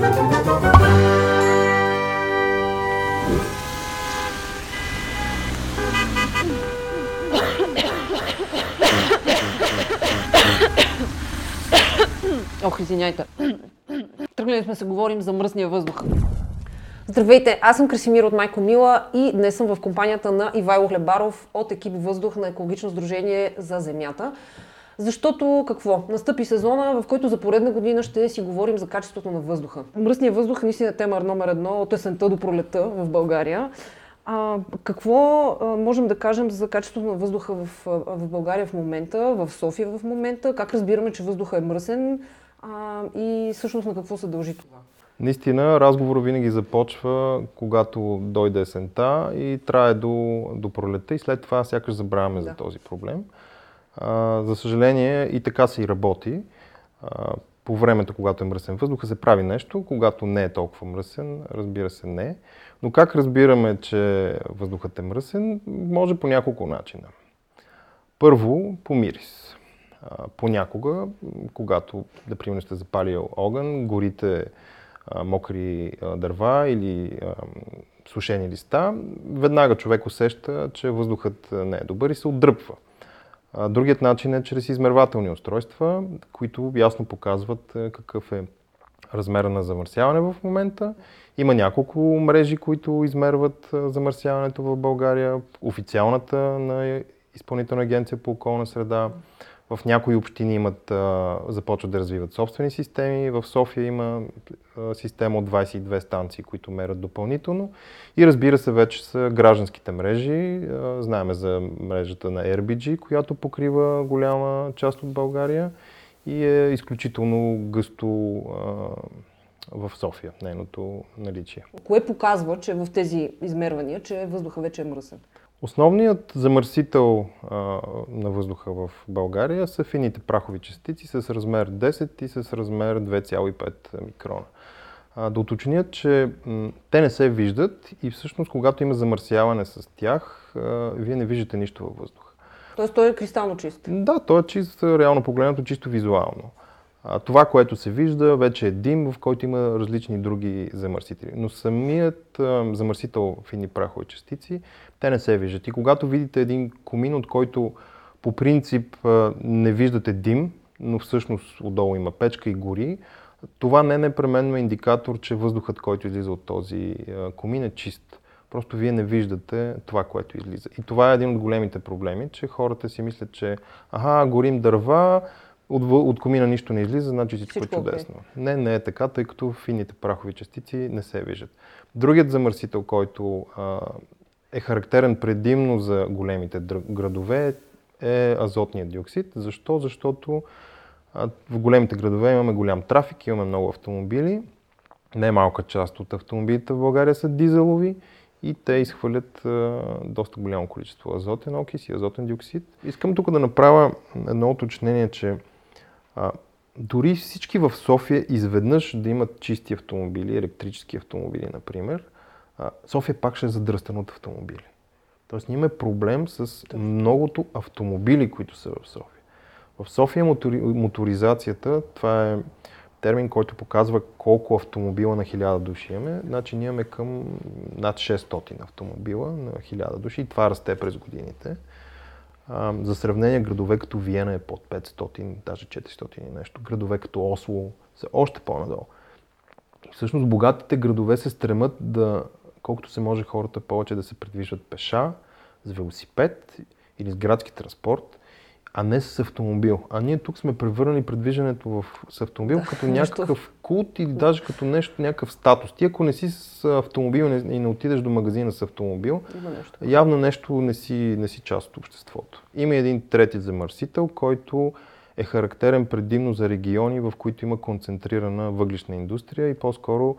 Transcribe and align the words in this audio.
Ох, 0.00 0.10
извиняйте. 12.80 13.24
Тръгнали 14.36 14.62
сме 14.62 14.74
се 14.74 14.84
говорим 14.84 15.22
за 15.22 15.32
мръсния 15.32 15.68
въздух. 15.68 16.02
Здравейте, 17.06 17.58
аз 17.62 17.76
съм 17.76 17.88
Красимир 17.88 18.24
от 18.24 18.32
Майко 18.32 18.60
Мила 18.60 19.04
и 19.14 19.32
днес 19.34 19.56
съм 19.56 19.66
в 19.66 19.80
компанията 19.80 20.32
на 20.32 20.52
Ивайло 20.54 20.88
Хлебаров 20.88 21.48
от 21.54 21.72
екип 21.72 21.92
Въздух 21.96 22.36
на 22.36 22.48
Екологично 22.48 22.90
сдружение 22.90 23.54
за 23.58 23.80
Земята. 23.80 24.32
Защото 25.00 25.64
какво? 25.68 26.02
Настъпи 26.08 26.44
сезона, 26.44 27.02
в 27.02 27.06
който 27.06 27.28
за 27.28 27.36
поредна 27.36 27.70
година 27.70 28.02
ще 28.02 28.28
си 28.28 28.40
говорим 28.40 28.78
за 28.78 28.86
качеството 28.86 29.30
на 29.30 29.40
въздуха. 29.40 29.84
Мръсният 29.96 30.34
въздух 30.34 30.62
наистина 30.62 30.88
е 30.88 30.96
тема 30.96 31.20
номер 31.20 31.48
едно 31.48 31.70
от 31.70 31.92
есента 31.92 32.28
до 32.28 32.36
пролета 32.36 32.88
в 32.88 33.08
България. 33.08 33.70
А, 34.24 34.56
какво 34.84 35.48
а, 35.60 35.64
можем 35.64 36.08
да 36.08 36.18
кажем 36.18 36.50
за 36.50 36.68
качеството 36.68 37.06
на 37.06 37.14
въздуха 37.14 37.54
в, 37.54 37.82
в 37.86 38.28
България 38.28 38.66
в 38.66 38.72
момента, 38.72 39.34
в 39.34 39.50
София 39.52 39.88
в 39.98 40.04
момента? 40.04 40.54
Как 40.54 40.74
разбираме, 40.74 41.12
че 41.12 41.22
въздуха 41.22 41.56
е 41.56 41.60
мръсен 41.60 42.20
а, 42.62 43.02
и 43.14 43.52
всъщност 43.54 43.86
на 43.86 43.94
какво 43.94 44.16
се 44.16 44.26
дължи 44.26 44.56
това? 44.56 44.78
Наистина, 45.20 45.80
разговорът 45.80 46.24
винаги 46.24 46.50
започва, 46.50 47.42
когато 47.54 48.18
дойде 48.22 48.60
есента 48.60 49.30
и 49.34 49.60
трае 49.66 49.94
до, 49.94 50.44
до 50.54 50.70
пролета 50.70 51.14
и 51.14 51.18
след 51.18 51.40
това 51.40 51.64
сякаш 51.64 51.94
забравяме 51.94 52.40
да. 52.40 52.42
за 52.42 52.54
този 52.54 52.78
проблем. 52.78 53.24
За 54.44 54.56
съжаление 54.56 55.24
и 55.24 55.40
така 55.40 55.66
се 55.66 55.82
и 55.82 55.88
работи. 55.88 56.40
А, 57.02 57.32
по 57.64 57.76
времето, 57.76 58.14
когато 58.14 58.44
е 58.44 58.46
мръсен 58.46 58.76
въздуха, 58.76 59.06
се 59.06 59.20
прави 59.20 59.42
нещо, 59.42 59.84
когато 59.84 60.26
не 60.26 60.44
е 60.44 60.52
толкова 60.52 60.86
мръсен, 60.86 61.42
разбира 61.50 61.90
се 61.90 62.06
не. 62.06 62.36
Но 62.82 62.90
как 62.90 63.14
разбираме, 63.14 63.76
че 63.80 64.34
въздухът 64.48 64.98
е 64.98 65.02
мръсен? 65.02 65.60
Може 65.66 66.14
по 66.14 66.26
няколко 66.26 66.66
начина. 66.66 67.08
Първо, 68.18 68.76
по 68.84 68.94
мирис. 68.94 69.56
А, 70.02 70.28
понякога, 70.36 71.06
когато, 71.54 72.04
да 72.28 72.36
примерно, 72.36 72.62
сте 72.62 72.74
запалил 72.74 73.28
огън, 73.36 73.86
горите 73.86 74.44
а, 75.06 75.24
мокри 75.24 75.92
а, 76.02 76.16
дърва 76.16 76.68
или 76.68 77.18
сушени 78.08 78.48
листа, 78.48 78.94
веднага 79.30 79.76
човек 79.76 80.06
усеща, 80.06 80.70
че 80.74 80.90
въздухът 80.90 81.48
не 81.52 81.76
е 81.76 81.84
добър 81.84 82.10
и 82.10 82.14
се 82.14 82.28
отдръпва. 82.28 82.74
Другият 83.68 84.02
начин 84.02 84.34
е 84.34 84.42
чрез 84.42 84.68
измервателни 84.68 85.30
устройства, 85.30 86.04
които 86.32 86.72
ясно 86.76 87.04
показват 87.04 87.72
какъв 87.92 88.32
е 88.32 88.44
размера 89.14 89.50
на 89.50 89.62
замърсяване 89.62 90.20
в 90.20 90.36
момента. 90.44 90.94
Има 91.38 91.54
няколко 91.54 92.00
мрежи, 92.00 92.56
които 92.56 93.04
измерват 93.04 93.70
замърсяването 93.72 94.62
в 94.62 94.76
България. 94.76 95.40
Официалната 95.62 96.36
на 96.38 97.02
Изпълнителна 97.34 97.82
агенция 97.82 98.18
по 98.18 98.30
околна 98.30 98.66
среда. 98.66 99.10
В 99.70 99.84
някои 99.84 100.16
общини 100.16 100.54
имат, 100.54 100.92
започват 101.48 101.90
да 101.90 101.98
развиват 101.98 102.32
собствени 102.32 102.70
системи. 102.70 103.30
В 103.30 103.42
София 103.46 103.86
има 103.86 104.22
система 104.94 105.38
от 105.38 105.50
22 105.50 105.98
станции, 105.98 106.44
които 106.44 106.70
мерят 106.70 107.00
допълнително. 107.00 107.72
И 108.16 108.26
разбира 108.26 108.58
се, 108.58 108.72
вече 108.72 109.04
са 109.04 109.30
гражданските 109.32 109.92
мрежи. 109.92 110.68
Знаеме 110.98 111.34
за 111.34 111.62
мрежата 111.80 112.30
на 112.30 112.44
RBG, 112.44 112.98
която 112.98 113.34
покрива 113.34 114.04
голяма 114.04 114.72
част 114.76 115.02
от 115.02 115.12
България 115.12 115.70
и 116.26 116.44
е 116.44 116.70
изключително 116.72 117.58
гъсто 117.58 118.06
в 119.72 119.92
София, 119.94 120.32
нейното 120.42 121.04
наличие. 121.18 121.64
Кое 121.84 122.04
показва, 122.04 122.60
че 122.60 122.74
в 122.74 122.86
тези 122.94 123.30
измервания, 123.42 124.00
че 124.00 124.26
въздуха 124.26 124.60
вече 124.60 124.82
е 124.82 124.84
мръсен? 124.84 125.20
Основният 125.62 126.32
замърсител 126.34 127.26
а, 127.50 127.56
на 128.08 128.30
въздуха 128.30 128.72
в 128.72 128.90
България 129.08 129.68
са 129.68 129.84
фините 129.84 130.20
прахови 130.20 130.58
частици 130.58 131.06
с 131.06 131.30
размер 131.30 131.70
10 131.70 132.22
и 132.22 132.28
с 132.28 132.52
размер 132.52 133.00
2,5 133.00 134.04
микрона. 134.04 134.44
А, 135.16 135.30
да 135.30 135.40
уточнят, 135.40 135.90
че 135.90 136.30
м- 136.46 136.72
те 136.90 137.00
не 137.00 137.10
се 137.10 137.30
виждат 137.30 137.90
и 138.02 138.10
всъщност 138.10 138.50
когато 138.50 138.82
има 138.82 138.94
замърсяване 138.94 139.64
с 139.64 139.88
тях, 139.96 140.52
а, 140.56 140.90
вие 140.96 141.16
не 141.16 141.26
виждате 141.26 141.56
нищо 141.56 141.84
във 141.84 141.96
въздуха. 141.96 142.32
Тоест 142.76 142.94
той 142.94 143.10
е 143.10 143.14
кристално 143.14 143.56
чист? 143.56 143.80
Да, 143.88 144.20
той 144.20 144.40
е 144.40 144.42
чист, 144.42 144.82
реално 144.82 145.22
погледнато, 145.22 145.64
чисто 145.64 145.90
визуално. 145.90 146.50
Това, 147.24 147.44
което 147.44 147.76
се 147.76 147.90
вижда, 147.90 148.36
вече 148.36 148.66
е 148.66 148.70
дим, 148.70 149.12
в 149.12 149.18
който 149.18 149.44
има 149.44 149.58
различни 149.58 150.18
други 150.18 150.70
замърсители. 150.72 151.32
Но 151.36 151.48
самият 151.48 152.40
а, 152.40 152.74
замърсител 152.74 153.36
фини 153.44 153.68
прахови 153.68 154.06
частици, 154.06 154.60
те 155.00 155.10
не 155.10 155.18
се 155.18 155.38
виждат. 155.38 155.66
И 155.66 155.70
когато 155.70 156.08
видите 156.08 156.40
един 156.40 156.70
комин, 156.84 157.14
от 157.14 157.26
който 157.26 157.72
по 158.22 158.32
принцип 158.32 158.96
не 159.44 159.72
виждате 159.72 160.12
дим, 160.12 160.52
но 160.80 160.98
всъщност 160.98 161.60
отдолу 161.60 161.96
има 161.96 162.10
печка 162.10 162.50
и 162.50 162.54
гори, 162.54 162.98
това 163.58 163.82
не 163.82 163.98
непременно 163.98 164.56
е 164.56 164.60
индикатор, 164.60 165.20
че 165.20 165.34
въздухът, 165.34 165.80
който 165.80 166.06
излиза 166.06 166.32
от 166.32 166.44
този 166.44 166.96
комин 167.36 167.64
е 167.64 167.70
чист. 167.70 168.20
Просто 168.50 168.76
вие 168.76 168.92
не 168.92 169.04
виждате 169.04 169.74
това, 169.86 170.04
което 170.04 170.36
излиза. 170.36 170.68
И 170.78 170.82
това 170.82 171.10
е 171.10 171.14
един 171.14 171.30
от 171.30 171.38
големите 171.38 171.78
проблеми, 171.78 172.28
че 172.32 172.46
хората 172.46 172.88
си 172.88 173.02
мислят, 173.02 173.32
че 173.32 173.56
ага, 173.92 174.30
горим 174.30 174.60
дърва, 174.60 175.22
от, 175.70 175.82
от 175.82 176.20
комина 176.20 176.46
нищо 176.46 176.72
не 176.72 176.80
излиза, 176.80 177.10
значи 177.10 177.36
всичко, 177.36 177.58
е 177.58 177.62
всичко 177.62 177.74
е 177.74 177.78
чудесно. 177.78 178.14
Okay. 178.14 178.36
Не, 178.36 178.56
не 178.56 178.74
е 178.74 178.80
така, 178.80 179.08
тъй 179.08 179.24
като 179.24 179.52
фините 179.52 179.94
прахови 179.94 180.32
частици 180.32 180.76
не 180.76 181.02
се 181.02 181.22
виждат. 181.22 181.50
Другият 181.94 182.30
замърсител, 182.30 182.82
който 182.82 183.46
а, 183.56 183.80
е 184.52 184.60
характерен 184.60 185.16
предимно 185.16 185.78
за 185.78 186.06
големите 186.10 186.60
градове, 186.90 187.54
е 188.00 188.36
азотният 188.40 188.88
диоксид. 188.88 189.32
Защо? 189.36 189.78
Защото 189.78 190.42
а, 191.14 191.28
в 191.50 191.58
големите 191.58 191.96
градове 191.96 192.32
имаме 192.32 192.52
голям 192.52 192.82
трафик, 192.82 193.26
имаме 193.26 193.44
много 193.44 193.68
автомобили. 193.68 194.42
Не 195.14 195.30
малка 195.30 195.62
част 195.62 196.00
от 196.00 196.12
автомобилите 196.12 196.72
в 196.72 196.78
България 196.78 197.14
са 197.14 197.28
дизелови 197.28 197.96
и 198.42 198.54
те 198.54 198.72
изхвърлят 198.72 199.44
а, 199.44 199.82
доста 200.04 200.40
голямо 200.40 200.66
количество 200.66 201.14
азотен 201.16 201.56
окис 201.56 201.88
и 201.88 201.92
азотен 201.92 202.26
диоксид. 202.26 202.62
Искам 202.84 203.14
тук 203.14 203.30
да 203.30 203.38
направя 203.38 203.92
едно 204.28 204.50
уточнение, 204.50 205.08
че 205.08 205.36
а, 206.20 206.32
дори 206.78 207.14
всички 207.14 207.58
в 207.58 207.72
София 207.76 208.26
изведнъж 208.28 208.96
да 208.96 209.08
имат 209.08 209.40
чисти 209.40 209.74
автомобили, 209.74 210.36
електрически 210.36 210.96
автомобили, 210.96 211.48
например, 211.52 212.04
а, 212.58 212.70
София 212.86 213.20
пак 213.20 213.36
ще 213.36 213.46
е 213.46 213.48
задръстена 213.48 214.00
от 214.00 214.10
автомобили. 214.10 214.64
Тоест 215.28 215.48
ние 215.48 215.58
имаме 215.58 215.76
проблем 215.76 216.28
с 216.28 216.64
многото 216.74 217.44
автомобили, 217.54 218.30
които 218.30 218.56
са 218.56 218.70
в 218.70 218.88
София. 218.88 219.22
В 219.78 219.90
София 219.90 220.24
мотори, 220.24 220.56
моторизацията, 220.60 221.82
това 221.94 222.30
е 222.30 222.38
термин, 223.00 223.28
който 223.28 223.54
показва 223.54 224.00
колко 224.18 224.54
автомобила 224.54 225.16
на 225.16 225.24
1000 225.24 225.58
души 225.58 225.92
имаме. 225.92 226.20
Значи 226.26 226.56
ние 226.56 226.66
имаме 226.66 226.84
към 226.84 227.24
над 227.76 227.96
600 227.96 228.62
автомобила 228.62 229.32
на 229.32 229.52
1000 229.52 229.98
души 229.98 230.20
и 230.20 230.26
това 230.26 230.50
расте 230.50 230.74
през 230.74 230.96
годините. 230.96 231.56
А, 232.52 232.74
за 232.82 232.94
сравнение, 232.94 233.40
градове 233.40 233.78
като 233.78 233.98
Виена 233.98 234.32
е 234.32 234.38
под 234.38 234.68
500, 234.68 235.36
даже 235.46 235.66
400 235.66 236.18
и 236.18 236.30
нещо. 236.38 236.60
Градове 236.62 236.98
като 236.98 237.32
Осло 237.32 237.72
са 237.96 238.06
още 238.12 238.40
по-надолу. 238.40 238.86
Всъщност 239.92 240.28
богатите 240.28 240.76
градове 240.76 241.16
се 241.16 241.30
стремат 241.30 241.76
да, 241.80 242.24
колкото 242.62 242.90
се 242.90 243.00
може 243.00 243.24
хората 243.24 243.60
повече 243.60 243.94
да 243.94 244.02
се 244.02 244.14
придвижват 244.14 244.62
пеша, 244.62 245.12
с 245.64 245.72
велосипед 245.72 246.56
или 246.98 247.10
с 247.10 247.16
градски 247.16 247.52
транспорт, 247.52 248.18
а 248.74 248.82
не 248.82 249.00
с 249.00 249.18
автомобил. 249.18 249.82
А 249.90 250.00
ние 250.00 250.18
тук 250.18 250.38
сме 250.38 250.58
превърнали 250.58 251.02
предвиждането 251.02 251.68
в, 251.68 251.84
с 252.08 252.20
автомобил 252.20 252.58
да, 252.58 252.64
като 252.64 252.86
нещо... 252.86 253.20
някакъв 253.20 253.52
култ 253.70 253.98
или 253.98 254.12
даже 254.12 254.42
като 254.42 254.64
нещо, 254.64 255.02
някакъв 255.02 255.32
статус. 255.32 255.72
Ти 255.72 255.84
ако 255.84 256.04
не 256.04 256.12
си 256.12 256.28
с 256.28 256.64
автомобил 256.64 257.24
и 257.24 257.58
не 257.58 257.66
отидеш 257.66 258.00
до 258.00 258.10
магазина 258.10 258.52
с 258.52 258.62
автомобил, 258.62 259.22
нещо. 259.58 259.78
явно 259.82 260.16
нещо 260.16 260.52
не 260.52 260.74
си, 260.74 260.94
не 260.94 261.28
си 261.28 261.40
част 261.40 261.68
от 261.68 261.76
обществото. 261.76 262.42
Има 262.54 262.74
един 262.74 263.00
трети 263.00 263.40
замърсител, 263.40 264.08
който 264.08 264.72
е 265.16 265.24
характерен 265.24 265.86
предимно 265.86 266.34
за 266.34 266.48
региони, 266.48 267.00
в 267.00 267.12
които 267.18 267.44
има 267.44 267.60
концентрирана 267.60 268.50
въглишна 268.50 268.96
индустрия 268.96 269.48
и 269.48 269.54
по-скоро 269.54 270.16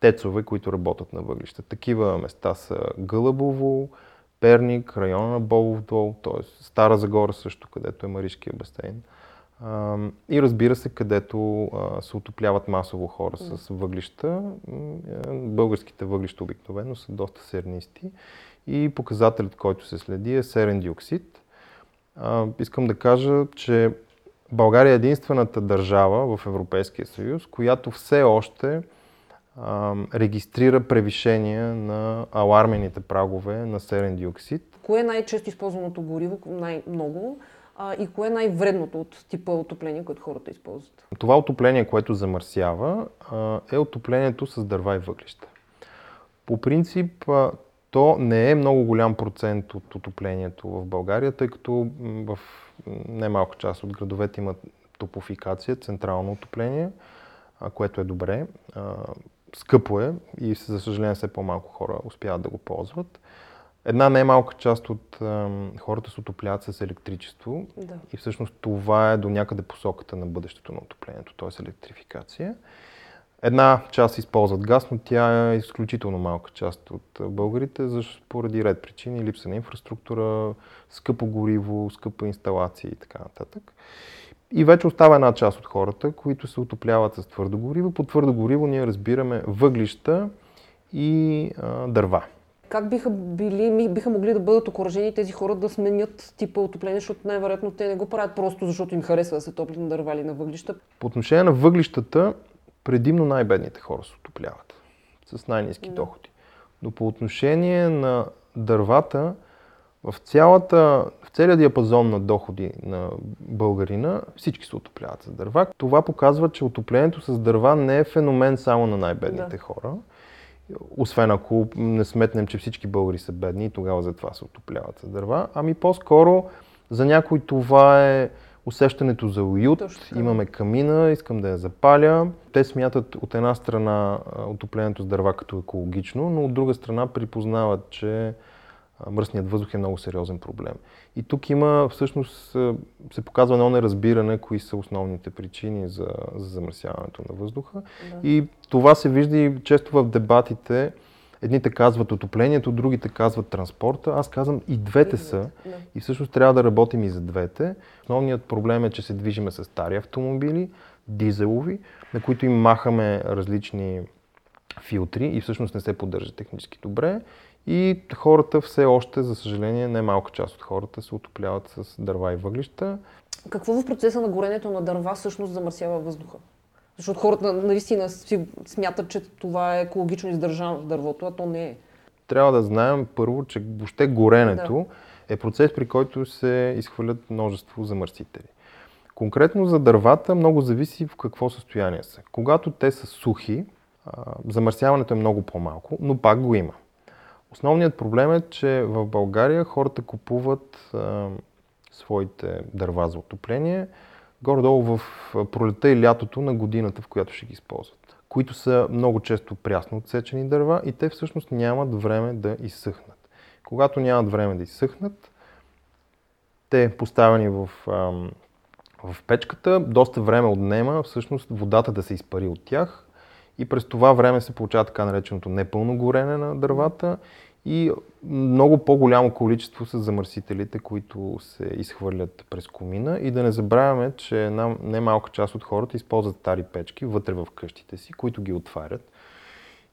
тецове, 0.00 0.42
които 0.42 0.72
работят 0.72 1.12
на 1.12 1.22
въглища. 1.22 1.62
Такива 1.62 2.18
места 2.18 2.54
са 2.54 2.78
Гълъбово, 2.98 3.88
Перник, 4.40 4.96
района 4.96 5.28
на 5.28 5.40
Болов 5.40 5.80
дол, 5.80 6.14
т.е. 6.22 6.42
Стара 6.64 6.98
Загора 6.98 7.32
също, 7.32 7.68
където 7.70 8.06
е 8.06 8.08
Маришкия 8.08 8.52
басейн. 8.56 9.02
И 10.28 10.42
разбира 10.42 10.76
се, 10.76 10.88
където 10.88 11.70
се 12.00 12.16
отопляват 12.16 12.68
масово 12.68 13.06
хора 13.06 13.36
с 13.36 13.68
въглища. 13.68 14.42
Българските 15.30 16.04
въглища 16.04 16.44
обикновено 16.44 16.96
са 16.96 17.12
доста 17.12 17.42
сернисти 17.42 18.10
и 18.66 18.92
показателят, 18.94 19.56
който 19.56 19.86
се 19.86 19.98
следи 19.98 20.34
е 20.34 20.42
серен 20.42 20.80
диоксид. 20.80 21.42
Искам 22.58 22.86
да 22.86 22.94
кажа, 22.94 23.46
че 23.56 23.94
България 24.52 24.92
е 24.92 24.94
единствената 24.94 25.60
държава 25.60 26.36
в 26.36 26.46
Европейския 26.46 27.06
съюз, 27.06 27.46
която 27.46 27.90
все 27.90 28.22
още 28.22 28.82
регистрира 30.14 30.80
превишение 30.80 31.62
на 31.62 32.26
алармените 32.32 33.00
прагове 33.00 33.66
на 33.66 33.80
серен 33.80 34.16
диоксид. 34.16 34.78
Кое 34.82 35.00
е 35.00 35.04
най-често 35.04 35.48
използваното 35.48 36.02
гориво, 36.02 36.38
най-много? 36.46 37.40
А, 37.80 37.94
и 37.94 38.06
кое 38.06 38.28
е 38.28 38.30
най-вредното 38.30 39.00
от 39.00 39.24
типа 39.28 39.52
отопление, 39.52 40.04
което 40.04 40.22
хората 40.22 40.50
използват? 40.50 41.06
Това 41.18 41.38
отопление, 41.38 41.86
което 41.86 42.14
замърсява, 42.14 43.06
е 43.72 43.78
отоплението 43.78 44.46
с 44.46 44.64
дърва 44.64 44.94
и 44.94 44.98
въглища. 44.98 45.48
По 46.46 46.60
принцип, 46.60 47.24
то 47.90 48.16
не 48.18 48.50
е 48.50 48.54
много 48.54 48.84
голям 48.84 49.14
процент 49.14 49.74
от 49.74 49.94
отоплението 49.94 50.68
в 50.68 50.84
България, 50.84 51.32
тъй 51.32 51.48
като 51.48 51.86
в 52.06 52.38
немалка 53.08 53.56
част 53.58 53.84
от 53.84 53.92
градовете 53.92 54.40
имат 54.40 54.56
топофикация, 54.98 55.76
централно 55.76 56.32
отопление, 56.32 56.88
което 57.74 58.00
е 58.00 58.04
добре. 58.04 58.46
Скъпо 59.56 60.00
е 60.00 60.14
и 60.40 60.54
за 60.54 60.80
съжаление 60.80 61.14
все 61.14 61.32
по-малко 61.32 61.72
хора 61.72 61.98
успяват 62.04 62.42
да 62.42 62.48
го 62.48 62.58
ползват. 62.58 63.20
Една 63.88 64.08
немалка 64.08 64.54
част 64.54 64.90
от 64.90 65.18
хората 65.80 66.10
се 66.10 66.20
отопляват 66.20 66.62
с 66.62 66.80
електричество 66.80 67.66
да. 67.76 67.94
и 68.12 68.16
всъщност 68.16 68.54
това 68.60 69.12
е 69.12 69.16
до 69.16 69.30
някъде 69.30 69.62
посоката 69.62 70.16
на 70.16 70.26
бъдещето 70.26 70.72
на 70.72 70.78
отоплението, 70.78 71.34
т.е. 71.34 71.62
електрификация. 71.62 72.54
Една 73.42 73.82
част 73.90 74.18
използват 74.18 74.66
газ, 74.66 74.90
но 74.90 74.98
тя 75.04 75.52
е 75.52 75.56
изключително 75.56 76.18
малка 76.18 76.50
част 76.50 76.90
от 76.90 77.20
българите, 77.20 77.88
защото 77.88 78.24
поради 78.28 78.64
ред 78.64 78.82
причини, 78.82 79.24
липса 79.24 79.48
на 79.48 79.56
инфраструктура, 79.56 80.54
скъпо 80.90 81.26
гориво, 81.26 81.90
скъпа 81.90 82.26
инсталация 82.26 82.90
и 82.90 82.96
така 82.96 83.18
нататък. 83.18 83.72
И 84.52 84.64
вече 84.64 84.86
остава 84.86 85.14
една 85.14 85.34
част 85.34 85.58
от 85.58 85.66
хората, 85.66 86.12
които 86.12 86.46
се 86.46 86.60
отопляват 86.60 87.14
с 87.14 87.26
твърдо 87.26 87.58
гориво. 87.58 87.90
По 87.90 88.04
твърдо 88.04 88.32
гориво 88.32 88.66
ние 88.66 88.86
разбираме 88.86 89.42
въглища 89.46 90.28
и 90.92 91.50
а, 91.62 91.86
дърва. 91.86 92.24
Как 92.68 92.88
биха, 92.88 93.10
били, 93.10 93.88
биха 93.88 94.10
могли 94.10 94.32
да 94.32 94.40
бъдат 94.40 94.68
окоръжени 94.68 95.14
тези 95.14 95.32
хора 95.32 95.54
да 95.54 95.68
сменят 95.68 96.34
типа 96.36 96.60
отопление, 96.60 97.00
защото 97.00 97.20
най-вероятно 97.24 97.70
те 97.70 97.88
не 97.88 97.96
го 97.96 98.06
правят 98.06 98.34
просто 98.36 98.66
защото 98.66 98.94
им 98.94 99.02
харесва 99.02 99.36
да 99.36 99.40
се 99.40 99.52
топлят 99.52 99.76
на 99.76 99.88
дърва 99.88 100.14
или 100.14 100.24
на 100.24 100.34
въглища? 100.34 100.74
По 100.98 101.06
отношение 101.06 101.44
на 101.44 101.52
въглищата, 101.52 102.34
предимно 102.84 103.24
най-бедните 103.24 103.80
хора 103.80 104.02
се 104.04 104.14
отопляват 104.20 104.74
с 105.26 105.48
най-низки 105.48 105.90
доходи. 105.90 106.30
Но 106.82 106.90
по 106.90 107.06
отношение 107.06 107.88
на 107.88 108.24
дървата, 108.56 109.34
в, 110.04 110.14
цялата, 110.18 111.04
в 111.22 111.28
целия 111.32 111.56
диапазон 111.56 112.10
на 112.10 112.20
доходи 112.20 112.72
на 112.82 113.10
българина 113.40 114.22
всички 114.36 114.66
се 114.66 114.76
отопляват 114.76 115.22
с 115.22 115.30
дърва. 115.30 115.66
Това 115.76 116.02
показва, 116.02 116.50
че 116.50 116.64
отоплението 116.64 117.20
с 117.20 117.38
дърва 117.38 117.76
не 117.76 117.98
е 117.98 118.04
феномен 118.04 118.56
само 118.56 118.86
на 118.86 118.96
най-бедните 118.96 119.56
да. 119.56 119.58
хора. 119.58 119.94
Освен 120.96 121.30
ако 121.30 121.66
не 121.76 122.04
сметнем, 122.04 122.46
че 122.46 122.58
всички 122.58 122.86
българи 122.86 123.18
са 123.18 123.32
бедни 123.32 123.64
и 123.64 123.70
тогава 123.70 124.02
затова 124.02 124.32
се 124.32 124.44
отопляват 124.44 124.98
с 124.98 125.08
дърва. 125.08 125.48
Ами 125.54 125.74
по-скоро 125.74 126.44
за 126.90 127.04
някой 127.04 127.40
това 127.40 128.08
е 128.08 128.30
усещането 128.66 129.28
за 129.28 129.44
уют, 129.44 129.78
Точно. 129.78 130.18
имаме 130.18 130.46
камина, 130.46 131.10
искам 131.10 131.40
да 131.40 131.48
я 131.48 131.58
запаля. 131.58 132.28
Те 132.52 132.64
смятат 132.64 133.14
от 133.14 133.34
една 133.34 133.54
страна 133.54 134.18
отоплението 134.46 135.02
с 135.02 135.06
дърва 135.06 135.36
като 135.36 135.58
екологично, 135.58 136.30
но 136.30 136.44
от 136.44 136.54
друга 136.54 136.74
страна 136.74 137.06
припознават, 137.06 137.90
че 137.90 138.34
мръсният 139.10 139.50
въздух 139.50 139.74
е 139.74 139.78
много 139.78 139.98
сериозен 139.98 140.38
проблем. 140.38 140.74
И 141.16 141.22
тук 141.22 141.50
има, 141.50 141.88
всъщност, 141.88 142.56
се 143.12 143.22
показва 143.24 143.54
едно 143.54 143.70
неразбиране, 143.70 144.38
кои 144.38 144.60
са 144.60 144.76
основните 144.76 145.30
причини 145.30 145.88
за, 145.88 146.08
за 146.36 146.46
замърсяването 146.46 147.22
на 147.28 147.34
въздуха. 147.34 147.82
Да. 148.22 148.28
И 148.28 148.44
това 148.68 148.94
се 148.94 149.08
вижда 149.08 149.36
и 149.36 149.60
често 149.64 149.92
в 149.92 150.10
дебатите. 150.10 150.92
Едните 151.42 151.70
казват 151.70 152.12
отоплението, 152.12 152.72
другите 152.72 153.08
казват 153.08 153.48
транспорта. 153.48 154.12
Аз 154.16 154.30
казвам 154.30 154.60
и 154.68 154.76
двете 154.76 155.16
са. 155.16 155.50
Да. 155.66 155.70
И 155.94 156.00
всъщност 156.00 156.32
трябва 156.32 156.54
да 156.54 156.64
работим 156.64 157.02
и 157.02 157.08
за 157.08 157.20
двете. 157.20 157.74
Основният 158.02 158.44
проблем 158.44 158.84
е, 158.84 158.90
че 158.90 159.02
се 159.02 159.12
движиме 159.14 159.50
с 159.50 159.64
стари 159.64 159.96
автомобили, 159.96 160.70
дизелови, 161.08 161.78
на 162.14 162.22
които 162.22 162.46
им 162.46 162.60
махаме 162.60 163.22
различни 163.24 164.00
филтри 164.82 165.26
и 165.26 165.40
всъщност 165.40 165.74
не 165.74 165.80
се 165.80 165.98
поддържа 165.98 166.32
технически 166.32 166.78
добре. 166.82 167.20
И 167.70 168.00
хората 168.14 168.60
все 168.60 168.84
още, 168.84 169.22
за 169.22 169.34
съжаление, 169.34 169.88
не 169.88 170.02
малка 170.02 170.30
част 170.30 170.54
от 170.54 170.62
хората 170.62 171.02
се 171.02 171.14
отопляват 171.14 171.68
с 171.68 171.96
дърва 171.98 172.32
и 172.32 172.36
въглища. 172.36 172.98
Какво 173.50 173.72
в 173.72 173.86
процеса 173.86 174.20
на 174.20 174.28
горенето 174.28 174.70
на 174.70 174.82
дърва 174.82 175.14
всъщност 175.14 175.52
замърсява 175.52 175.98
въздуха? 175.98 176.38
Защото 176.96 177.20
хората 177.20 177.52
наистина 177.52 178.08
си 178.08 178.46
смятат, 178.66 179.08
че 179.08 179.20
това 179.20 179.78
е 179.78 179.82
екологично 179.82 180.30
издържано 180.30 180.82
дървото, 180.82 181.26
а 181.26 181.30
то 181.30 181.46
не 181.46 181.66
е. 181.66 181.76
Трябва 182.26 182.52
да 182.52 182.62
знаем 182.62 183.06
първо, 183.14 183.44
че 183.44 183.62
въобще 183.78 184.06
горенето 184.06 184.86
да. 185.28 185.34
е 185.34 185.36
процес, 185.36 185.74
при 185.74 185.88
който 185.88 186.26
се 186.26 186.74
изхвърлят 186.78 187.30
множество 187.30 187.84
замърсители. 187.84 188.48
Конкретно 189.14 189.66
за 189.66 189.78
дървата 189.78 190.34
много 190.34 190.60
зависи 190.60 191.06
в 191.06 191.16
какво 191.16 191.50
състояние 191.50 192.02
са. 192.02 192.22
Когато 192.32 192.70
те 192.70 192.90
са 192.90 193.06
сухи, 193.06 193.64
замърсяването 194.48 195.14
е 195.14 195.16
много 195.16 195.42
по-малко, 195.42 195.98
но 196.00 196.16
пак 196.18 196.40
го 196.40 196.54
има. 196.54 196.72
Основният 197.52 197.96
проблем 197.96 198.32
е, 198.32 198.40
че 198.40 198.82
в 198.82 199.06
България 199.06 199.64
хората 199.64 200.02
купуват 200.02 200.90
а, 200.94 201.28
своите 201.90 202.60
дърва 202.74 203.08
за 203.08 203.18
отопление 203.18 203.86
горе-долу 204.42 204.82
в 204.82 205.00
пролета 205.50 205.90
и 205.90 206.02
лятото 206.02 206.40
на 206.40 206.54
годината, 206.54 207.02
в 207.02 207.08
която 207.08 207.32
ще 207.32 207.46
ги 207.46 207.52
използват, 207.52 208.16
които 208.28 208.54
са 208.54 208.86
много 208.90 209.20
често 209.20 209.54
прясно 209.54 209.98
отсечени 209.98 210.48
дърва 210.48 210.82
и 210.84 210.92
те 210.92 211.08
всъщност 211.08 211.50
нямат 211.50 212.02
време 212.02 212.32
да 212.32 212.56
изсъхнат. 212.62 213.28
Когато 213.66 214.00
нямат 214.00 214.32
време 214.32 214.54
да 214.54 214.62
изсъхнат, 214.62 215.30
те 216.70 216.96
поставени 216.96 217.48
в, 217.48 217.70
а, 217.86 217.92
в 219.04 219.22
печката, 219.26 219.80
доста 219.80 220.20
време 220.22 220.48
отнема 220.48 221.02
всъщност 221.02 221.48
водата 221.50 221.92
да 221.92 222.02
се 222.02 222.14
изпари 222.14 222.46
от 222.46 222.64
тях 222.64 223.07
и 223.58 223.64
през 223.64 223.84
това 223.84 224.12
време 224.12 224.40
се 224.40 224.52
получава 224.52 224.84
така 224.84 225.04
нареченото 225.04 225.48
непълно 225.48 225.98
горене 225.98 226.36
на 226.36 226.56
дървата 226.56 227.18
и 227.64 227.92
много 228.22 228.78
по-голямо 228.84 229.30
количество 229.30 229.86
са 229.86 229.98
замърсителите, 229.98 230.78
които 230.78 231.38
се 231.40 231.64
изхвърлят 231.76 232.44
през 232.50 232.66
комина. 232.66 233.18
И 233.18 233.30
да 233.30 233.42
не 233.42 233.52
забравяме, 233.52 234.12
че 234.16 234.46
една 234.46 234.74
немалка 234.82 235.30
част 235.30 235.54
от 235.54 235.64
хората 235.64 235.96
използват 235.96 236.36
стари 236.36 236.62
печки 236.62 237.04
вътре 237.04 237.32
в 237.32 237.46
къщите 237.54 237.96
си, 237.96 238.12
които 238.12 238.42
ги 238.42 238.52
отварят. 238.52 239.10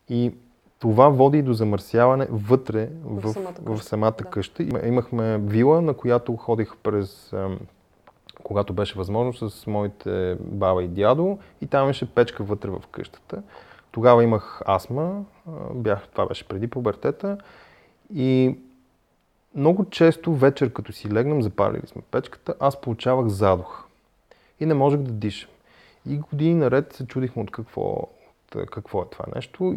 И 0.10 0.32
това 0.80 1.10
води 1.10 1.38
и 1.38 1.42
до 1.42 1.54
замърсяване 1.54 2.28
вътре 2.32 2.90
в, 3.04 3.22
в 3.22 3.34
самата 3.34 3.54
къща. 3.54 3.76
В 3.76 3.84
самата 3.84 4.16
да. 4.18 4.30
къща. 4.30 4.64
Имахме 4.64 5.38
вила, 5.38 5.82
на 5.82 5.94
която 5.94 6.36
ходих 6.36 6.76
през 6.84 7.34
когато 8.46 8.74
беше 8.74 8.98
възможно 8.98 9.50
с 9.50 9.68
моите 9.68 10.38
баба 10.40 10.84
и 10.84 10.88
дядо 10.88 11.40
и 11.62 11.68
там 11.68 11.84
имаше 11.84 12.14
печка 12.14 12.44
вътре 12.44 12.70
в 12.70 12.84
къщата. 12.92 13.44
Тогава 13.92 14.24
имах 14.24 14.62
астма, 14.68 15.22
бях, 15.74 16.08
това 16.08 16.26
беше 16.26 16.48
преди 16.48 16.68
пубертета 16.68 17.38
и 18.14 18.58
много 19.56 19.86
често 19.90 20.34
вечер, 20.34 20.74
като 20.74 20.94
си 20.94 21.12
легнем, 21.12 21.42
запалили 21.42 21.88
сме 21.88 22.02
печката, 22.12 22.56
аз 22.60 22.82
получавах 22.82 23.28
задух 23.28 23.88
и 24.60 24.66
не 24.66 24.74
можех 24.74 25.00
да 25.00 25.12
дишам. 25.12 25.50
И 26.10 26.18
години 26.18 26.54
наред 26.54 26.94
се 26.94 27.08
чудихме 27.08 27.42
от 27.42 27.52
какво, 27.52 28.08
от 28.56 28.70
какво 28.72 29.02
е 29.02 29.10
това 29.12 29.26
нещо. 29.36 29.76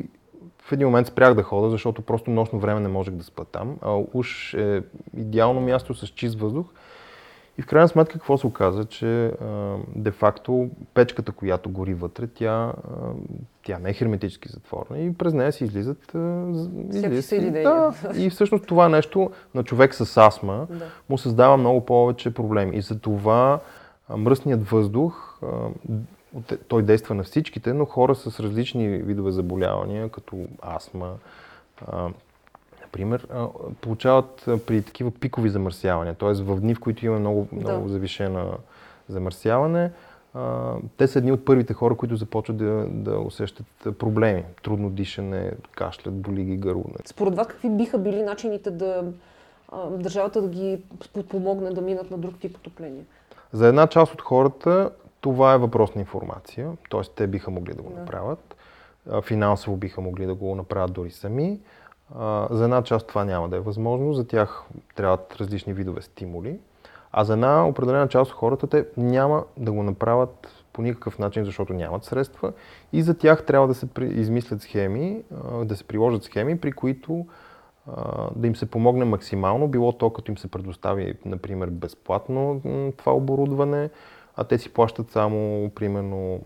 В 0.63 0.73
един 0.73 0.87
момент 0.87 1.07
спрях 1.07 1.35
да 1.35 1.43
хода, 1.43 1.71
защото 1.71 2.03
просто 2.03 2.31
нощно 2.31 2.59
време 2.59 2.81
не 2.81 2.89
можех 2.89 3.15
да 3.15 3.25
спа 3.25 3.45
там. 3.45 3.77
А 3.83 4.03
уж 4.15 4.55
е 4.55 4.83
идеално 5.17 5.61
място 5.61 5.95
с 5.95 6.07
чист 6.07 6.41
въздух. 6.41 6.67
И 7.59 7.63
в 7.63 7.67
крайна 7.67 7.89
сметка 7.89 8.13
какво 8.13 8.39
се 8.39 8.47
оказа, 8.47 8.85
че 8.85 9.33
де-факто 9.97 10.69
печката, 10.95 11.33
която 11.33 11.71
гори 11.71 11.95
вътре, 11.95 12.27
тя, 12.27 12.73
тя 13.63 13.79
не 13.79 13.91
е 13.91 13.93
херметически 13.93 14.49
затворена 14.49 14.99
и 14.99 15.15
през 15.15 15.35
нея 15.35 15.53
си 15.53 15.65
излизат... 15.65 16.17
излизат 16.93 17.63
да, 17.63 17.93
и 18.17 18.31
всъщност 18.31 18.67
това 18.67 18.89
нещо 18.89 19.31
на 19.55 19.65
човек 19.65 19.95
с 19.95 20.17
астма 20.17 20.67
да. 20.71 20.87
му 21.09 21.19
създава 21.19 21.57
много 21.57 21.87
повече 21.87 22.35
проблеми. 22.35 22.77
И 22.77 22.81
за 22.81 23.01
това 23.01 23.61
мръсният 24.17 24.69
въздух, 24.69 25.41
той 26.69 26.83
действа 26.83 27.15
на 27.15 27.23
всичките, 27.23 27.73
но 27.73 27.85
хора 27.85 28.15
с 28.15 28.41
различни 28.41 28.89
видове 28.89 29.31
заболявания, 29.31 30.09
като 30.09 30.37
астма, 30.77 31.13
например, 32.89 33.29
получават 33.81 34.45
при 34.67 34.83
такива 34.83 35.11
пикови 35.11 35.49
замърсявания, 35.49 36.15
т.е. 36.15 36.33
в 36.33 36.61
дни, 36.61 36.75
в 36.75 36.81
които 36.81 37.07
имаме 37.07 37.21
много, 37.21 37.49
много 37.53 37.85
да. 37.85 37.93
завишено 37.93 38.53
замърсяване, 39.09 39.91
те 40.97 41.07
са 41.07 41.19
едни 41.19 41.33
от 41.33 41.45
първите 41.45 41.75
хора, 41.75 41.97
които 41.97 42.17
започват 42.17 42.57
да, 42.57 42.87
да 42.91 43.19
усещат 43.19 43.67
проблеми. 43.99 44.45
Трудно 44.63 44.91
дишане, 44.91 45.53
кашлят, 45.75 46.15
боли 46.15 46.45
ги 46.45 46.57
гърло. 46.57 46.85
Според 47.05 47.35
вас 47.35 47.47
какви 47.47 47.71
биха 47.71 47.99
били 47.99 48.23
начините 48.23 48.71
да 48.71 49.05
държавата 49.91 50.43
да 50.43 50.49
ги 50.49 50.79
подпомогне 51.13 51.71
да 51.71 51.81
минат 51.81 52.11
на 52.11 52.19
друг 52.19 52.39
тип 52.41 52.57
отопление? 52.57 53.05
За 53.53 53.67
една 53.67 53.87
част 53.87 54.15
от 54.15 54.23
хората 54.23 54.91
това 55.21 55.55
е 55.55 55.59
въпрос 55.59 55.95
на 55.95 56.01
информация, 56.01 56.73
т.е. 56.91 57.01
те 57.17 57.27
биха 57.27 57.51
могли 57.51 57.75
да 57.75 57.83
го 57.83 57.91
направят. 57.91 58.57
финансово 59.23 59.77
биха 59.77 60.01
могли 60.01 60.27
да 60.27 60.35
го 60.35 60.55
направят 60.55 60.93
дори 60.93 61.11
сами. 61.11 61.61
За 62.51 62.65
една 62.65 62.83
част 62.83 63.07
това 63.07 63.25
няма 63.25 63.49
да 63.49 63.57
е 63.57 63.61
възможно, 63.61 64.15
за 64.15 64.27
тях 64.27 64.65
трябват 64.95 65.37
различни 65.41 65.73
видове 65.73 66.03
стимули. 66.03 66.59
А 67.13 67.25
за 67.25 67.33
една 67.33 67.69
определена 67.69 68.09
част 68.09 68.31
от 68.31 68.37
хората 68.37 68.67
те 68.67 68.87
няма 68.97 69.45
да 69.57 69.73
го 69.73 69.83
направят 69.83 70.65
по 70.73 70.83
никакъв 70.83 71.19
начин, 71.19 71.45
защото 71.45 71.73
нямат 71.73 72.05
средства 72.05 72.53
и 72.93 73.03
за 73.03 73.19
тях 73.19 73.47
трябва 73.47 73.69
да 73.69 73.75
се 73.75 73.87
измислят 74.01 74.63
схеми, 74.63 75.23
да 75.65 75.77
се 75.77 75.85
приложат 75.85 76.25
схеми, 76.25 76.61
при 76.61 76.73
които 76.73 77.27
да 78.37 78.47
им 78.47 78.57
се 78.57 78.71
помогне 78.71 79.05
максимално, 79.05 79.69
било 79.69 79.93
то 79.93 80.11
като 80.11 80.31
им 80.31 80.39
се 80.39 80.51
предостави, 80.51 81.15
например, 81.25 81.69
безплатно 81.71 82.61
това 82.97 83.13
оборудване, 83.13 83.91
а 84.37 84.45
те 84.45 84.59
си 84.59 84.73
плащат 84.73 85.11
само, 85.11 85.71
примерно, 85.75 86.41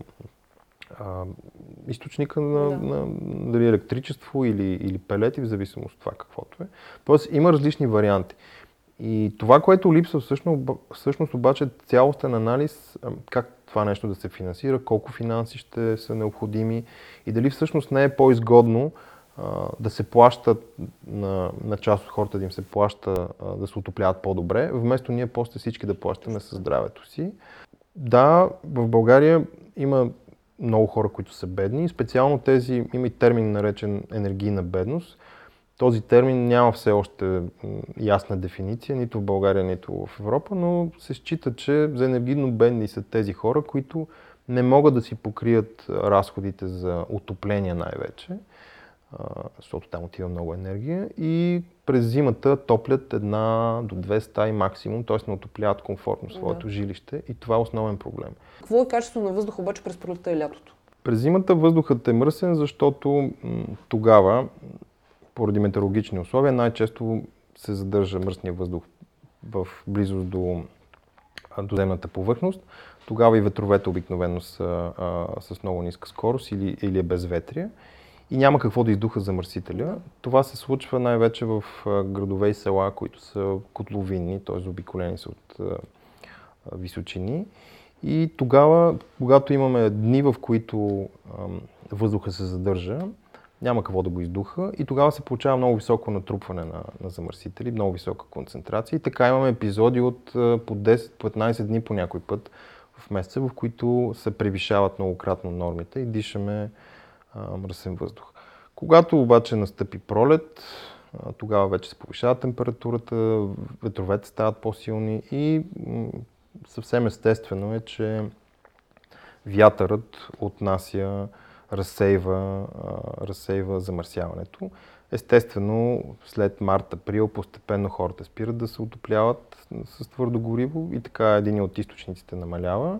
източника 1.87 2.41
на, 2.41 2.69
да. 2.69 2.77
на 2.77 3.05
дали 3.51 3.67
електричество 3.67 4.45
или, 4.45 4.73
или 4.73 4.97
пелети, 4.97 5.41
в 5.41 5.45
зависимост 5.45 5.93
от 5.93 5.99
това 5.99 6.11
каквото 6.11 6.63
е. 6.63 6.65
Тоест 7.05 7.29
има 7.31 7.53
различни 7.53 7.87
варианти. 7.87 8.35
И 8.99 9.35
това, 9.37 9.61
което 9.61 9.93
липсва 9.93 10.19
всъщност, 10.19 10.69
всъщност 10.93 11.33
обаче 11.33 11.67
цялостен 11.85 12.33
анализ 12.33 12.97
как 13.29 13.53
това 13.65 13.85
нещо 13.85 14.07
да 14.07 14.15
се 14.15 14.29
финансира, 14.29 14.85
колко 14.85 15.11
финанси 15.11 15.57
ще 15.57 15.97
са 15.97 16.15
необходими 16.15 16.83
и 17.25 17.31
дали 17.31 17.49
всъщност 17.49 17.91
не 17.91 18.03
е 18.03 18.15
по-изгодно 18.15 18.91
а, 19.37 19.67
да 19.79 19.89
се 19.89 20.03
плащат 20.03 20.75
на, 21.07 21.51
на 21.63 21.77
част 21.77 22.03
от 22.03 22.09
хората 22.09 22.37
да 22.37 22.43
им 22.43 22.51
се 22.51 22.61
плаща 22.61 23.27
а, 23.39 23.55
да 23.55 23.67
се 23.67 23.79
отопляват 23.79 24.21
по-добре, 24.21 24.71
вместо 24.73 25.11
ние 25.11 25.27
после 25.27 25.59
всички 25.59 25.85
да 25.85 25.99
плащаме 25.99 26.39
със 26.39 26.59
здравето 26.59 27.07
си. 27.07 27.31
Да, 27.95 28.49
в 28.63 28.87
България 28.87 29.45
има 29.77 30.09
много 30.59 30.87
хора, 30.87 31.09
които 31.09 31.33
са 31.33 31.47
бедни. 31.47 31.89
Специално 31.89 32.39
тези, 32.39 32.83
има 32.93 33.07
и 33.07 33.09
термин 33.09 33.51
наречен 33.51 34.03
енергийна 34.13 34.63
бедност. 34.63 35.19
Този 35.77 36.01
термин 36.01 36.47
няма 36.47 36.71
все 36.71 36.91
още 36.91 37.41
ясна 37.99 38.37
дефиниция, 38.37 38.95
нито 38.95 39.19
в 39.19 39.23
България, 39.23 39.63
нито 39.63 40.05
в 40.05 40.19
Европа, 40.19 40.55
но 40.55 40.91
се 40.99 41.13
счита, 41.13 41.55
че 41.55 41.89
за 41.93 42.05
енергийно 42.05 42.51
бедни 42.51 42.87
са 42.87 43.03
тези 43.03 43.33
хора, 43.33 43.61
които 43.61 44.07
не 44.49 44.61
могат 44.61 44.93
да 44.93 45.01
си 45.01 45.15
покрият 45.15 45.85
разходите 45.89 46.67
за 46.67 47.05
отопление 47.09 47.73
най-вече, 47.73 48.33
защото 49.57 49.87
там 49.87 50.03
отива 50.03 50.29
много 50.29 50.53
енергия 50.53 51.09
и 51.17 51.61
през 51.85 52.05
зимата 52.05 52.57
топлят 52.57 53.13
една 53.13 53.79
до 53.83 53.95
две 53.95 54.21
стаи 54.21 54.51
максимум, 54.51 55.03
т.е. 55.03 55.17
не 55.27 55.33
отопляват 55.33 55.81
комфортно 55.81 56.29
своето 56.29 56.67
да. 56.67 56.73
жилище 56.73 57.21
и 57.29 57.33
това 57.33 57.55
е 57.55 57.59
основен 57.59 57.97
проблем. 57.97 58.29
Какво 58.57 58.81
е 58.81 58.87
качеството 58.87 59.27
на 59.27 59.33
въздуха 59.33 59.61
обаче 59.61 59.83
през 59.83 59.97
пролетта 59.97 60.31
и 60.31 60.39
лятото? 60.39 60.75
През 61.03 61.19
зимата 61.19 61.55
въздухът 61.55 62.07
е 62.07 62.13
мръсен, 62.13 62.55
защото 62.55 63.31
м- 63.43 63.65
тогава, 63.89 64.47
поради 65.35 65.59
метеорологични 65.59 66.19
условия, 66.19 66.51
най-често 66.51 67.23
се 67.57 67.73
задържа 67.73 68.19
мръсния 68.19 68.53
въздух 68.53 68.83
в 69.49 69.67
близост 69.87 70.29
до, 70.29 70.63
до 71.63 71.75
земната 71.75 72.07
повърхност. 72.07 72.61
Тогава 73.05 73.37
и 73.37 73.41
ветровете 73.41 73.89
обикновено 73.89 74.41
са 74.41 74.91
а, 74.97 75.41
с 75.41 75.63
много 75.63 75.81
ниска 75.81 76.09
скорост 76.09 76.51
или, 76.51 76.77
или 76.81 76.99
е 76.99 77.03
безветрие 77.03 77.69
и 78.33 78.37
няма 78.37 78.59
какво 78.59 78.83
да 78.83 78.91
издуха 78.91 79.19
замърсителя. 79.19 79.95
Това 80.21 80.43
се 80.43 80.57
случва 80.57 80.99
най-вече 80.99 81.45
в 81.45 81.63
градове 81.85 82.49
и 82.49 82.53
села, 82.53 82.91
които 82.91 83.21
са 83.21 83.55
котловинни, 83.73 84.39
т.е. 84.39 84.69
обиколени 84.69 85.17
са 85.17 85.29
от 85.29 85.57
височини. 86.75 87.45
И 88.03 88.31
тогава, 88.37 88.95
когато 89.17 89.53
имаме 89.53 89.89
дни, 89.89 90.21
в 90.21 90.35
които 90.41 91.09
въздуха 91.91 92.31
се 92.31 92.43
задържа, 92.43 92.99
няма 93.61 93.83
какво 93.83 94.03
да 94.03 94.09
го 94.09 94.21
издуха 94.21 94.71
и 94.77 94.85
тогава 94.85 95.11
се 95.11 95.21
получава 95.21 95.57
много 95.57 95.75
високо 95.75 96.11
натрупване 96.11 96.63
на, 96.63 96.83
на 97.03 97.09
замърсители, 97.09 97.71
много 97.71 97.91
висока 97.91 98.25
концентрация. 98.29 98.97
И 98.97 98.99
така 98.99 99.27
имаме 99.27 99.49
епизоди 99.49 100.01
от 100.01 100.25
по 100.65 100.75
10-15 100.75 101.63
дни 101.63 101.81
по 101.81 101.93
някой 101.93 102.19
път 102.19 102.51
в 102.97 103.11
месеца, 103.11 103.41
в 103.41 103.49
които 103.55 104.13
се 104.15 104.37
превишават 104.37 104.99
многократно 104.99 105.51
нормите 105.51 105.99
и 105.99 106.05
дишаме 106.05 106.69
а, 107.35 107.57
мръсен 107.57 107.95
въздух. 107.95 108.33
Когато 108.75 109.21
обаче 109.21 109.55
настъпи 109.55 109.99
пролет, 109.99 110.63
тогава 111.37 111.67
вече 111.67 111.89
се 111.89 111.95
повишава 111.95 112.35
температурата, 112.35 113.47
ветровете 113.83 114.27
стават 114.27 114.57
по-силни 114.57 115.23
и 115.31 115.61
съвсем 116.67 117.07
естествено 117.07 117.73
е, 117.73 117.79
че 117.79 118.23
вятърът 119.45 120.27
отнася, 120.39 121.27
разсейва, 121.73 122.67
разсейва 123.21 123.79
замърсяването. 123.79 124.71
Естествено, 125.11 126.03
след 126.25 126.61
март-април 126.61 127.27
постепенно 127.27 127.89
хората 127.89 128.23
спират 128.23 128.57
да 128.57 128.67
се 128.67 128.81
отопляват 128.81 129.67
с 129.85 130.07
твърдо 130.07 130.39
гориво 130.39 130.89
и 130.93 130.99
така 130.99 131.35
един 131.35 131.61
от 131.61 131.77
източниците 131.77 132.35
намалява. 132.35 132.99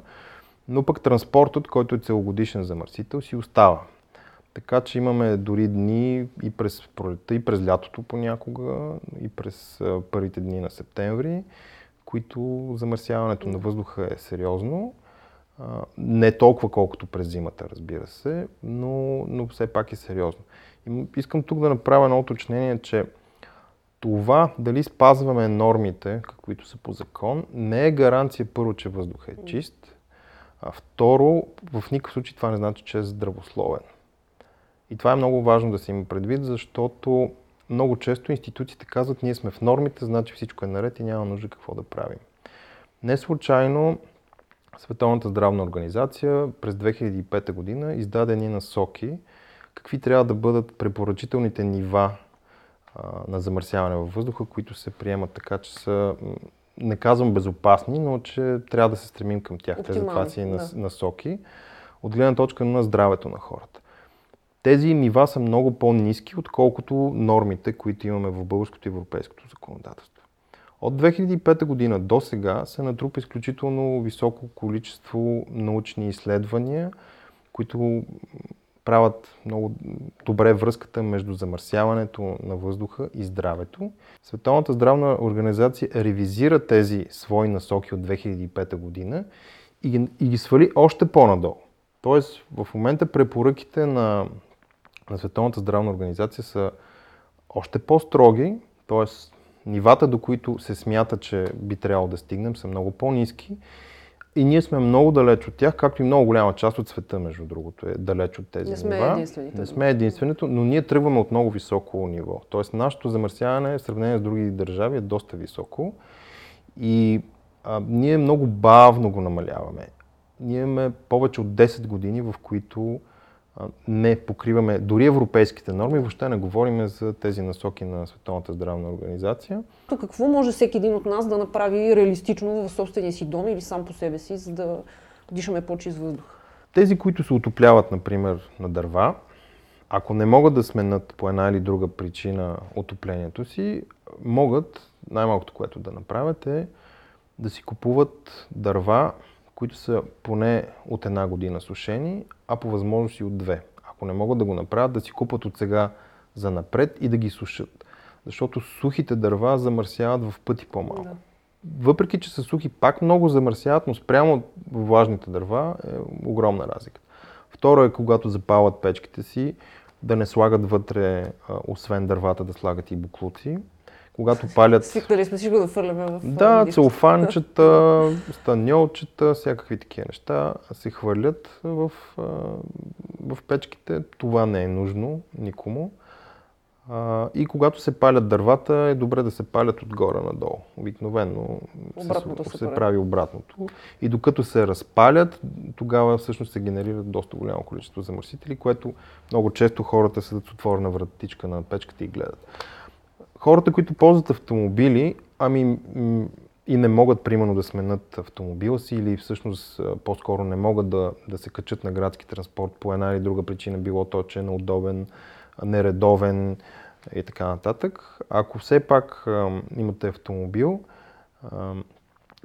Но 0.68 0.84
пък 0.84 1.02
транспортът, 1.02 1.68
който 1.68 1.96
е 1.96 2.00
целогодишен 2.00 2.64
замърсител, 2.64 3.22
си 3.22 3.36
остава. 3.36 3.82
Така 4.54 4.82
че 4.82 4.98
имаме 4.98 5.38
дори 5.38 5.68
дни 5.68 6.28
и 6.44 6.50
през 6.50 6.88
пролетта, 6.88 7.36
и 7.36 7.46
през 7.46 7.68
лятото 7.68 8.04
понякога, 8.04 8.94
и 9.22 9.30
през 9.30 9.82
първите 10.12 10.42
дни 10.42 10.60
на 10.60 10.70
септември, 10.70 11.44
които 12.06 12.70
замърсяването 12.78 13.50
на 13.50 13.58
въздуха 13.58 14.08
е 14.12 14.18
сериозно. 14.18 14.94
Не 15.98 16.38
толкова 16.38 16.70
колкото 16.70 17.06
през 17.06 17.28
зимата, 17.28 17.70
разбира 17.70 18.08
се, 18.08 18.48
но, 18.64 19.26
но 19.28 19.48
все 19.48 19.74
пак 19.74 19.92
е 19.92 19.96
сериозно. 19.96 20.42
И 20.88 21.06
искам 21.18 21.44
тук 21.44 21.60
да 21.60 21.70
направя 21.70 22.06
едно 22.06 22.20
уточнение, 22.20 22.80
че 22.80 23.06
това 24.00 24.54
дали 24.60 24.84
спазваме 24.84 25.48
нормите, 25.48 26.22
каквито 26.24 26.68
са 26.68 26.78
по 26.78 26.94
закон, 26.94 27.46
не 27.54 27.88
е 27.88 27.92
гаранция 27.92 28.46
първо, 28.54 28.74
че 28.74 28.90
въздухът 28.90 29.38
е 29.38 29.46
чист, 29.46 29.96
а 30.62 30.72
второ, 30.72 31.44
в 31.74 31.92
никакъв 31.92 32.14
случай 32.14 32.36
това 32.36 32.52
не 32.52 32.58
значи, 32.58 32.84
че 32.84 32.98
е 32.98 33.04
здравословен. 33.04 33.82
И 34.94 34.98
това 34.98 35.12
е 35.12 35.16
много 35.16 35.44
важно 35.44 35.72
да 35.72 35.80
се 35.80 35.92
има 35.92 36.06
предвид, 36.06 36.46
защото 36.46 37.32
много 37.70 37.96
често 37.96 38.32
институциите 38.32 38.86
казват, 38.86 39.24
ние 39.24 39.36
сме 39.36 39.52
в 39.52 39.62
нормите, 39.62 40.06
значи 40.06 40.34
всичко 40.34 40.66
е 40.66 40.68
наред 40.68 41.00
и 41.00 41.04
няма 41.04 41.26
нужда 41.26 41.48
какво 41.48 41.76
да 41.76 41.84
правим. 41.84 42.18
Не 43.04 43.18
случайно 43.18 43.98
Световната 44.78 45.30
здравна 45.30 45.64
организация 45.64 46.52
през 46.62 46.76
2005 46.76 47.52
година 47.52 47.94
издаде 47.94 48.36
ни 48.36 48.48
насоки, 48.48 49.14
какви 49.74 50.00
трябва 50.00 50.26
да 50.26 50.34
бъдат 50.34 50.78
препоръчителните 50.78 51.64
нива 51.64 52.12
а, 52.96 53.10
на 53.28 53.40
замърсяване 53.40 53.96
във 53.96 54.14
въздуха, 54.14 54.46
които 54.46 54.74
се 54.74 54.90
приемат 54.92 55.32
така, 55.32 55.58
че 55.58 55.74
са, 55.74 56.16
не 56.78 56.96
казвам 56.96 57.34
безопасни, 57.34 58.00
но 58.00 58.20
че 58.20 58.60
трябва 58.72 58.90
да 58.90 58.96
се 58.96 59.08
стремим 59.08 59.42
към 59.42 59.58
тях. 59.58 59.84
Тези 59.84 60.00
това 60.00 60.30
си 60.30 60.46
да. 60.46 60.70
насоки 60.76 61.40
от 62.04 62.16
гледна 62.16 62.36
точка 62.36 62.66
на 62.66 62.84
здравето 62.84 63.30
на 63.30 63.38
хората. 63.38 63.80
Тези 64.64 64.94
нива 64.94 65.28
са 65.28 65.40
много 65.40 65.80
по-низки, 65.80 66.40
отколкото 66.40 66.94
нормите, 67.14 67.74
които 67.74 68.08
имаме 68.08 68.30
в 68.30 68.46
българското 68.46 68.88
и 68.88 68.92
европейското 68.92 69.48
законодателство. 69.50 70.24
От 70.82 71.02
2005 71.02 71.66
година 71.66 72.00
до 72.00 72.22
сега 72.22 72.66
се 72.66 72.82
натрупа 72.82 73.20
изключително 73.20 74.02
високо 74.02 74.48
количество 74.56 75.46
научни 75.50 76.10
изследвания, 76.10 76.92
които 77.54 78.04
правят 78.86 79.36
много 79.46 79.72
добре 80.26 80.54
връзката 80.54 81.04
между 81.04 81.34
замърсяването 81.34 82.38
на 82.44 82.56
въздуха 82.56 83.10
и 83.14 83.24
здравето. 83.24 83.92
Световната 84.24 84.74
здравна 84.74 85.18
организация 85.22 85.90
ревизира 85.96 86.68
тези 86.68 87.06
свои 87.10 87.48
насоки 87.48 87.96
от 87.96 88.02
2005 88.02 88.76
година 88.76 89.26
и 89.84 89.90
ги, 89.90 90.08
и 90.20 90.30
ги 90.30 90.38
свали 90.38 90.72
още 90.76 91.06
по-надолу. 91.06 91.58
Тоест, 92.02 92.46
в 92.52 92.68
момента 92.74 93.06
препоръките 93.06 93.86
на 93.86 94.28
на 95.10 95.18
Световната 95.18 95.60
здравна 95.60 95.92
организация 95.92 96.44
са 96.44 96.72
още 97.50 97.80
по-строги, 97.80 98.56
т.е. 98.88 99.06
нивата, 99.70 100.08
до 100.08 100.18
които 100.20 100.60
се 100.60 100.76
смята, 100.76 101.18
че 101.18 101.46
би 101.56 101.76
трябвало 101.76 102.08
да 102.08 102.18
стигнем, 102.18 102.56
са 102.56 102.68
много 102.68 102.92
по-низки. 102.92 103.58
И 104.36 104.44
ние 104.44 104.62
сме 104.62 104.80
много 104.80 105.12
далеч 105.12 105.48
от 105.48 105.54
тях, 105.54 105.76
както 105.76 106.02
и 106.02 106.06
много 106.06 106.26
голяма 106.26 106.54
част 106.54 106.80
от 106.80 106.90
света, 106.90 107.20
между 107.20 107.46
другото, 107.46 107.90
е 107.90 107.94
далеч 107.98 108.40
от 108.40 108.48
тези 108.48 108.72
Не 108.72 108.78
сме 108.78 108.96
нива. 108.96 109.12
единствените. 109.12 109.60
Не 109.60 109.66
сме 109.66 109.90
единственото, 109.90 110.48
но 110.48 110.64
ние 110.64 110.82
тръгваме 110.82 111.20
от 111.20 111.32
много 111.32 111.50
високо 111.50 112.08
ниво. 112.08 112.42
Тоест, 112.50 112.74
нашето 112.74 113.10
замърсяване 113.10 113.78
в 113.78 113.82
сравнение 113.82 114.18
с 114.18 114.22
други 114.22 114.52
държави 114.52 114.98
е 114.98 115.02
доста 115.02 115.38
високо. 115.38 115.94
И 116.80 117.22
а, 117.64 117.82
ние 117.88 118.18
много 118.18 118.48
бавно 118.48 119.12
го 119.12 119.22
намаляваме. 119.22 119.88
Ние 120.40 120.62
имаме 120.62 120.92
повече 121.10 121.42
от 121.42 121.48
10 121.48 121.88
години, 121.88 122.22
в 122.22 122.36
които 122.44 123.00
не 123.88 124.20
покриваме 124.20 124.80
дори 124.80 125.06
европейските 125.06 125.74
норми, 125.74 126.00
въобще 126.00 126.30
не 126.30 126.38
говорим 126.38 126.88
за 126.88 127.14
тези 127.14 127.42
насоки 127.42 127.86
на 127.86 128.08
Световната 128.08 128.54
здравна 128.54 128.90
организация. 128.90 129.64
Какво 130.00 130.28
може 130.28 130.52
всеки 130.52 130.78
един 130.78 130.96
от 130.96 131.06
нас 131.06 131.28
да 131.28 131.38
направи 131.38 131.96
реалистично 131.96 132.68
в 132.68 132.72
собствения 132.72 133.14
си 133.14 133.26
дом 133.26 133.48
или 133.48 133.62
сам 133.62 133.86
по 133.86 133.94
себе 133.94 134.20
си, 134.20 134.38
за 134.38 134.52
да 134.54 134.78
дишаме 135.32 135.62
по-чист 135.62 135.98
въздух? 135.98 136.24
Тези, 136.74 136.98
които 136.98 137.24
се 137.24 137.34
отопляват, 137.34 137.92
например, 137.92 138.50
на 138.60 138.70
дърва, 138.70 139.16
ако 139.90 140.14
не 140.14 140.26
могат 140.26 140.54
да 140.54 140.64
сменят 140.64 141.14
по 141.18 141.30
една 141.30 141.50
или 141.50 141.60
друга 141.60 141.88
причина 141.88 142.58
отоплението 142.76 143.46
си, 143.46 143.84
могат, 144.26 144.92
най-малкото, 145.12 145.54
което 145.54 145.80
да 145.80 145.92
направят 145.92 146.48
е 146.48 146.68
да 147.40 147.50
си 147.50 147.64
купуват 147.64 148.48
дърва, 148.56 149.12
които 149.56 149.76
са 149.76 150.02
поне 150.24 150.68
от 150.90 151.06
една 151.06 151.28
година 151.28 151.62
сушени, 151.62 152.26
а 152.48 152.56
по 152.56 152.70
възможност 152.70 153.20
и 153.20 153.24
от 153.24 153.38
две. 153.38 153.62
Ако 153.84 154.06
не 154.06 154.14
могат 154.14 154.38
да 154.38 154.46
го 154.46 154.54
направят, 154.54 154.94
да 154.94 155.02
си 155.02 155.12
купат 155.12 155.46
от 155.46 155.58
сега 155.58 155.90
за 156.36 156.52
напред 156.52 156.98
и 157.02 157.10
да 157.10 157.18
ги 157.18 157.30
сушат. 157.30 157.86
Защото 158.26 158.60
сухите 158.60 159.16
дърва 159.16 159.58
замърсяват 159.58 160.32
в 160.32 160.40
пъти 160.40 160.66
по-малко. 160.66 161.04
Да. 161.04 161.16
Въпреки, 161.80 162.20
че 162.20 162.34
са 162.34 162.44
сухи, 162.44 162.70
пак 162.70 163.02
много 163.02 163.30
замърсяват, 163.30 163.88
но 163.88 163.96
спрямо 163.96 164.44
влажните 164.72 165.30
дърва 165.30 165.76
е 165.88 165.98
огромна 166.26 166.68
разлика. 166.68 167.02
Второ 167.50 167.84
е, 167.84 167.92
когато 167.92 168.30
запалят 168.30 168.82
печките 168.82 169.24
си, 169.24 169.56
да 170.04 170.16
не 170.16 170.26
слагат 170.26 170.70
вътре, 170.70 171.32
освен 171.68 172.08
дървата, 172.08 172.44
да 172.44 172.54
слагат 172.54 172.92
и 172.92 172.96
буклуци. 172.96 173.58
Когато 174.14 174.48
палят... 174.56 174.86
Свикнали 174.86 175.26
сме 175.26 175.38
всичко 175.38 175.60
да 175.60 175.68
фърляме 175.68 176.06
в... 176.06 176.20
Да, 176.24 176.66
целофанчета, 176.72 178.10
станьолчета, 178.32 179.34
всякакви 179.34 179.78
такива 179.78 180.06
неща 180.10 180.54
се 180.74 180.90
хвърлят 180.90 181.60
в, 181.64 181.92
в 183.24 183.38
печките. 183.48 184.04
Това 184.18 184.46
не 184.46 184.64
е 184.64 184.68
нужно 184.68 185.22
никому. 185.38 185.92
и 187.34 187.46
когато 187.46 187.82
се 187.82 188.00
палят 188.00 188.28
дървата, 188.28 188.76
е 188.76 188.96
добре 188.96 189.24
да 189.24 189.32
се 189.32 189.44
палят 189.44 189.82
отгоре 189.82 190.20
надолу. 190.26 190.60
Обикновено 190.78 191.60
се, 192.02 192.50
се, 192.50 192.58
се 192.58 192.74
прави 192.74 192.98
обратното. 192.98 193.56
И 194.02 194.10
докато 194.10 194.44
се 194.44 194.68
разпалят, 194.68 195.42
тогава 195.76 196.18
всъщност 196.18 196.52
се 196.52 196.60
генерират 196.60 197.12
доста 197.12 197.38
голямо 197.38 197.64
количество 197.64 198.02
замърсители, 198.02 198.56
което 198.56 198.94
много 199.32 199.52
често 199.52 199.84
хората 199.84 200.22
седат 200.22 200.46
с 200.46 200.52
отворена 200.52 200.90
вратичка 200.90 201.48
на 201.48 201.64
печката 201.64 202.04
и 202.04 202.08
гледат 202.08 202.48
хората, 203.44 203.72
които 203.72 203.94
ползват 203.94 204.30
автомобили, 204.30 205.16
ами 205.40 205.80
и 206.68 206.78
не 206.78 206.88
могат, 206.88 207.24
примерно, 207.24 207.56
да 207.56 207.64
сменят 207.64 208.18
автомобила 208.18 208.80
си 208.80 208.96
или 208.96 209.18
всъщност 209.18 209.82
по-скоро 210.04 210.44
не 210.44 210.56
могат 210.56 210.90
да, 210.90 211.12
да 211.28 211.38
се 211.38 211.50
качат 211.50 211.84
на 211.84 211.92
градски 211.92 212.28
транспорт 212.28 212.72
по 212.80 212.94
една 212.94 213.12
или 213.12 213.20
друга 213.20 213.44
причина, 213.44 213.78
било 213.78 214.06
то, 214.06 214.24
че 214.24 214.40
е 214.40 214.44
неудобен, 214.44 215.08
нередовен 215.64 216.58
и 217.16 217.24
така 217.24 217.48
нататък. 217.48 218.18
Ако 218.30 218.60
все 218.60 218.80
пак 218.80 219.28
а, 219.28 219.62
имате 219.78 220.08
автомобил, 220.08 220.82
а, 221.52 221.74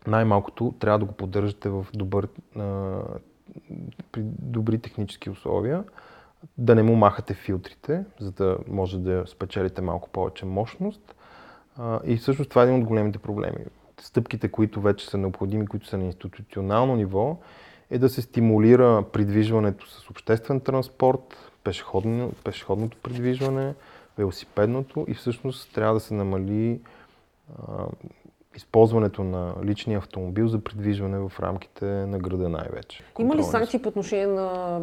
най-малкото 0.07 0.75
трябва 0.78 0.99
да 0.99 1.05
го 1.05 1.12
поддържате 1.12 1.69
в 1.69 1.87
добър, 1.95 2.28
а, 2.57 2.99
при 4.12 4.23
добри 4.43 4.78
технически 4.78 5.31
условия 5.31 5.85
да 6.59 6.75
не 6.75 6.83
му 6.83 6.97
махате 6.97 7.35
филтрите, 7.35 8.04
за 8.21 8.33
да 8.33 8.59
може 8.68 8.99
да 8.99 9.25
спечелите 9.26 9.83
малко 9.83 10.09
повече 10.09 10.47
мощност. 10.47 11.14
И 12.04 12.16
всъщност 12.16 12.50
това 12.50 12.62
е 12.62 12.64
един 12.64 12.80
от 12.80 12.85
големите 12.85 13.18
проблеми. 13.18 13.64
Стъпките, 14.00 14.49
които 14.49 14.80
вече 14.80 15.07
са 15.07 15.18
необходими, 15.18 15.66
които 15.66 15.87
са 15.87 15.99
на 15.99 16.04
институционално 16.04 16.97
ниво, 16.97 17.37
е 17.90 17.99
да 17.99 18.09
се 18.09 18.23
стимулира 18.23 19.04
придвижването 19.12 19.87
с 19.87 20.11
обществен 20.11 20.61
транспорт, 20.61 21.52
пешеходно, 21.64 22.33
пешеходното 22.45 22.97
придвижване, 23.02 23.75
велосипедното 24.18 25.04
и 25.09 25.14
всъщност 25.14 25.75
трябва 25.75 25.95
да 25.95 26.00
се 26.00 26.14
намали 26.14 26.80
а, 27.68 27.85
използването 28.57 29.25
на 29.25 29.54
личния 29.64 29.99
автомобил 29.99 30.49
за 30.49 30.64
придвижване 30.64 31.18
в 31.18 31.33
рамките 31.40 31.85
на 31.85 32.18
града 32.18 32.49
най-вече. 32.49 33.04
Има 33.18 33.37
ли 33.37 33.42
санкции 33.42 33.83
по 33.83 33.88
отношение 33.88 34.26
на 34.26 34.80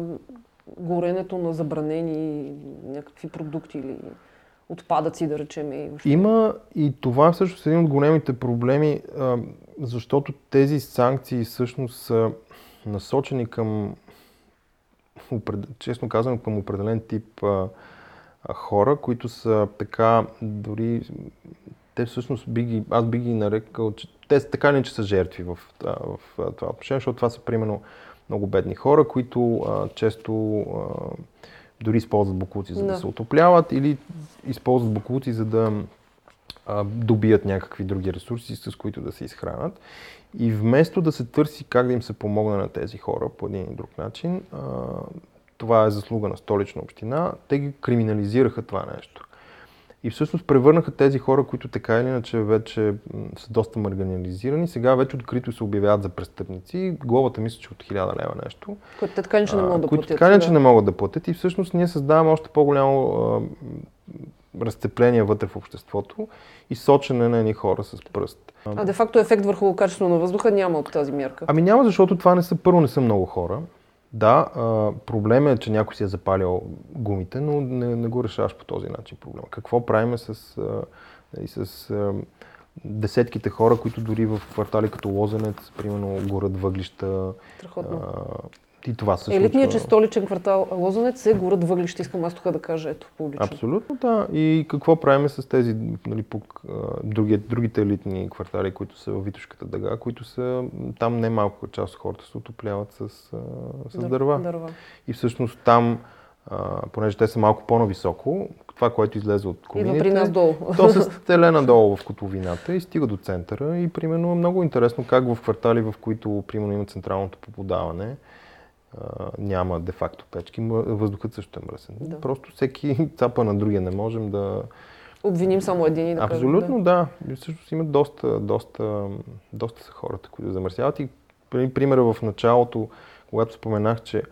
горенето 0.78 1.38
на 1.38 1.52
забранени 1.52 2.52
някакви 2.84 3.28
продукти 3.28 3.78
или 3.78 3.96
отпадъци, 4.68 5.26
да 5.26 5.38
речем. 5.38 5.72
И 5.72 5.88
въобще. 5.88 6.08
Има 6.08 6.54
и 6.74 6.94
това 7.00 7.32
всъщност 7.32 7.66
е 7.66 7.68
един 7.68 7.84
от 7.84 7.90
големите 7.90 8.32
проблеми, 8.32 9.02
защото 9.80 10.32
тези 10.50 10.80
санкции 10.80 11.44
всъщност 11.44 12.02
са 12.02 12.30
насочени 12.86 13.46
към, 13.46 13.96
честно 15.78 16.08
казвам, 16.08 16.38
към 16.38 16.58
определен 16.58 17.00
тип 17.08 17.42
хора, 18.54 18.96
които 18.96 19.28
са 19.28 19.68
така, 19.78 20.26
дори 20.42 21.02
те 21.94 22.06
всъщност 22.06 22.50
би 22.50 22.62
ги, 22.62 22.82
аз 22.90 23.04
би 23.04 23.18
ги 23.18 23.34
нарекал, 23.34 23.92
че 23.92 24.08
те 24.28 24.50
така 24.50 24.72
не 24.72 24.82
че 24.82 24.94
са 24.94 25.02
жертви 25.02 25.42
в, 25.42 25.58
в, 25.82 26.18
в 26.38 26.52
това 26.56 26.68
отношение, 26.68 26.98
защото 26.98 27.16
това 27.16 27.30
са 27.30 27.40
примерно 27.40 27.82
много 28.28 28.46
бедни 28.46 28.74
хора, 28.74 29.08
които 29.08 29.56
а, 29.58 29.88
често 29.88 30.60
а, 30.60 30.74
дори 31.80 31.96
използват 31.96 32.36
буклуци 32.36 32.74
за 32.74 32.84
да. 32.84 32.92
да 32.92 32.98
се 32.98 33.06
отопляват 33.06 33.72
или 33.72 33.98
използват 34.46 34.92
буклуци 34.92 35.32
за 35.32 35.44
да 35.44 35.72
а, 36.66 36.84
добият 36.84 37.44
някакви 37.44 37.84
други 37.84 38.12
ресурси, 38.12 38.56
с 38.56 38.76
които 38.76 39.00
да 39.00 39.12
се 39.12 39.24
изхранат. 39.24 39.80
И 40.38 40.52
вместо 40.52 41.00
да 41.00 41.12
се 41.12 41.24
търси 41.24 41.64
как 41.64 41.86
да 41.86 41.92
им 41.92 42.02
се 42.02 42.12
помогне 42.12 42.56
на 42.56 42.68
тези 42.68 42.98
хора 42.98 43.28
по 43.28 43.46
един 43.46 43.62
или 43.62 43.74
друг 43.74 43.98
начин, 43.98 44.42
а, 44.52 44.58
това 45.58 45.84
е 45.84 45.90
заслуга 45.90 46.28
на 46.28 46.36
столична 46.36 46.82
община, 46.82 47.32
те 47.48 47.58
ги 47.58 47.72
криминализираха 47.80 48.62
това 48.62 48.86
нещо. 48.96 49.28
И 50.02 50.10
всъщност 50.10 50.46
превърнаха 50.46 50.90
тези 50.90 51.18
хора, 51.18 51.44
които 51.44 51.68
така 51.68 52.00
или 52.00 52.08
иначе 52.08 52.38
вече 52.38 52.94
са 53.38 53.50
доста 53.50 53.78
марганализирани, 53.78 54.68
сега 54.68 54.94
вече 54.94 55.16
открито 55.16 55.52
се 55.52 55.64
обявяват 55.64 56.02
за 56.02 56.08
престъпници. 56.08 56.96
Глобата 57.04 57.40
мисля, 57.40 57.60
че 57.60 57.68
от 57.72 57.84
1000 57.84 57.94
лева 57.94 58.34
нещо. 58.44 58.76
Които 58.98 59.14
така 59.14 59.40
не 59.40 59.46
могат 59.62 59.80
да 59.80 59.88
платят. 59.88 59.88
Които 59.88 60.06
така 60.06 60.52
не 60.52 60.58
могат 60.58 60.84
да 60.84 60.92
платят. 60.92 61.28
И 61.28 61.34
всъщност 61.34 61.74
ние 61.74 61.88
създаваме 61.88 62.30
още 62.30 62.48
по-голямо 62.48 63.48
разцепление 64.62 65.22
вътре 65.22 65.46
в 65.46 65.56
обществото 65.56 66.28
и 66.70 66.74
сочене 66.74 67.28
на 67.28 67.38
едни 67.38 67.52
хора 67.52 67.84
с 67.84 67.96
пръст. 68.12 68.52
А 68.66 68.84
де-факто 68.84 69.18
ефект 69.18 69.44
върху 69.46 69.76
качеството 69.76 70.08
на 70.08 70.18
въздуха 70.18 70.50
няма 70.50 70.78
от 70.78 70.92
тази 70.92 71.12
мярка? 71.12 71.44
Ами 71.48 71.62
няма, 71.62 71.84
защото 71.84 72.18
това 72.18 72.34
не 72.34 72.42
са, 72.42 72.56
първо 72.56 72.80
не 72.80 72.88
са 72.88 73.00
много 73.00 73.26
хора. 73.26 73.60
Да, 74.12 74.46
а, 74.54 74.92
проблем 75.06 75.48
е, 75.48 75.58
че 75.58 75.70
някой 75.70 75.94
си 75.94 76.04
е 76.04 76.06
запалил 76.06 76.62
гумите, 76.90 77.40
но 77.40 77.60
не, 77.60 77.96
не 77.96 78.08
го 78.08 78.24
решаваш 78.24 78.56
по 78.56 78.64
този 78.64 78.88
начин 78.88 79.18
проблема. 79.20 79.46
Какво 79.50 79.86
правим 79.86 80.18
с, 80.18 80.58
а, 80.58 80.82
и 81.42 81.48
с 81.48 81.90
а, 81.90 82.12
десетките 82.84 83.50
хора, 83.50 83.76
които 83.76 84.00
дори 84.00 84.26
в 84.26 84.40
квартали 84.50 84.90
като 84.90 85.08
Лозенец, 85.08 85.56
примерно, 85.76 86.28
горят 86.28 86.60
въглища. 86.60 87.32
Страхотно. 87.58 88.02
А, 88.02 88.48
и 88.88 88.94
това 88.94 89.16
се 89.16 89.36
Елитният, 89.36 89.72
че 89.72 89.78
столичен 89.78 90.26
квартал 90.26 90.68
Лозенец 90.72 91.26
е 91.26 91.34
горът 91.34 91.64
въглища, 91.64 92.02
искам 92.02 92.24
аз 92.24 92.34
тук 92.34 92.52
да 92.52 92.58
кажа, 92.58 92.90
ето 92.90 93.10
публично. 93.18 93.46
Абсолютно, 93.46 93.96
да. 93.96 94.26
И 94.32 94.66
какво 94.68 94.96
правим 94.96 95.28
с 95.28 95.48
тези, 95.48 95.76
нали, 96.06 96.22
по, 96.22 96.40
други, 97.04 97.36
другите 97.36 97.82
елитни 97.82 98.30
квартали, 98.30 98.70
които 98.70 98.98
са 98.98 99.12
в 99.12 99.24
Витушката 99.24 99.64
дъга, 99.64 99.96
които 99.96 100.24
са, 100.24 100.64
там 100.98 101.20
не 101.20 101.30
малко 101.30 101.66
част 101.68 101.94
от 101.94 102.00
хората 102.00 102.24
се 102.24 102.38
отопляват 102.38 102.92
с, 102.92 103.08
с 103.88 103.98
Дър, 103.98 104.08
дърва. 104.08 104.38
дърва. 104.38 104.68
И 105.08 105.12
всъщност 105.12 105.58
там, 105.64 105.98
а, 106.50 106.80
понеже 106.92 107.16
те 107.16 107.26
са 107.26 107.38
малко 107.38 107.66
по-нависоко, 107.66 108.48
това, 108.76 108.90
което 108.90 109.18
излезе 109.18 109.48
от 109.48 109.66
комините, 109.66 109.98
при 109.98 110.12
нас 110.12 110.30
долу. 110.30 110.54
то 110.76 110.88
се 110.88 111.02
стеле 111.22 111.50
надолу 111.50 111.96
в 111.96 112.04
котловината 112.04 112.74
и 112.74 112.80
стига 112.80 113.06
до 113.06 113.16
центъра. 113.16 113.78
И 113.78 113.88
примерно 113.88 114.32
е 114.32 114.34
много 114.34 114.62
интересно 114.62 115.04
как 115.06 115.34
в 115.34 115.40
квартали, 115.42 115.80
в 115.80 115.94
които 116.00 116.44
примерно 116.46 116.72
има 116.72 116.84
централното 116.84 117.38
поподаване, 117.38 118.16
няма 119.38 119.80
де-факто 119.80 120.24
печки, 120.30 120.60
въздухът 120.70 121.34
също 121.34 121.60
е 121.62 121.72
мръсен. 121.72 121.94
Да. 122.00 122.20
Просто 122.20 122.50
всеки 122.54 123.08
цапа 123.16 123.44
на 123.44 123.58
другия 123.58 123.80
не 123.80 123.90
можем 123.90 124.30
да... 124.30 124.62
Обвиним 125.22 125.62
само 125.62 125.86
един 125.86 126.08
и 126.08 126.14
да 126.14 126.24
Абсолютно, 126.24 126.82
да. 126.82 127.08
да. 127.20 127.36
Всъщност 127.36 127.72
има 127.72 127.84
доста, 127.84 128.40
доста, 128.40 129.06
доста 129.52 129.82
са 129.82 129.92
хората, 129.92 130.28
които 130.28 130.52
замърсяват. 130.52 131.00
И 131.00 131.08
примера 131.50 132.12
в 132.12 132.22
началото, 132.22 132.88
когато 133.30 133.54
споменах, 133.54 134.02
че 134.02 134.22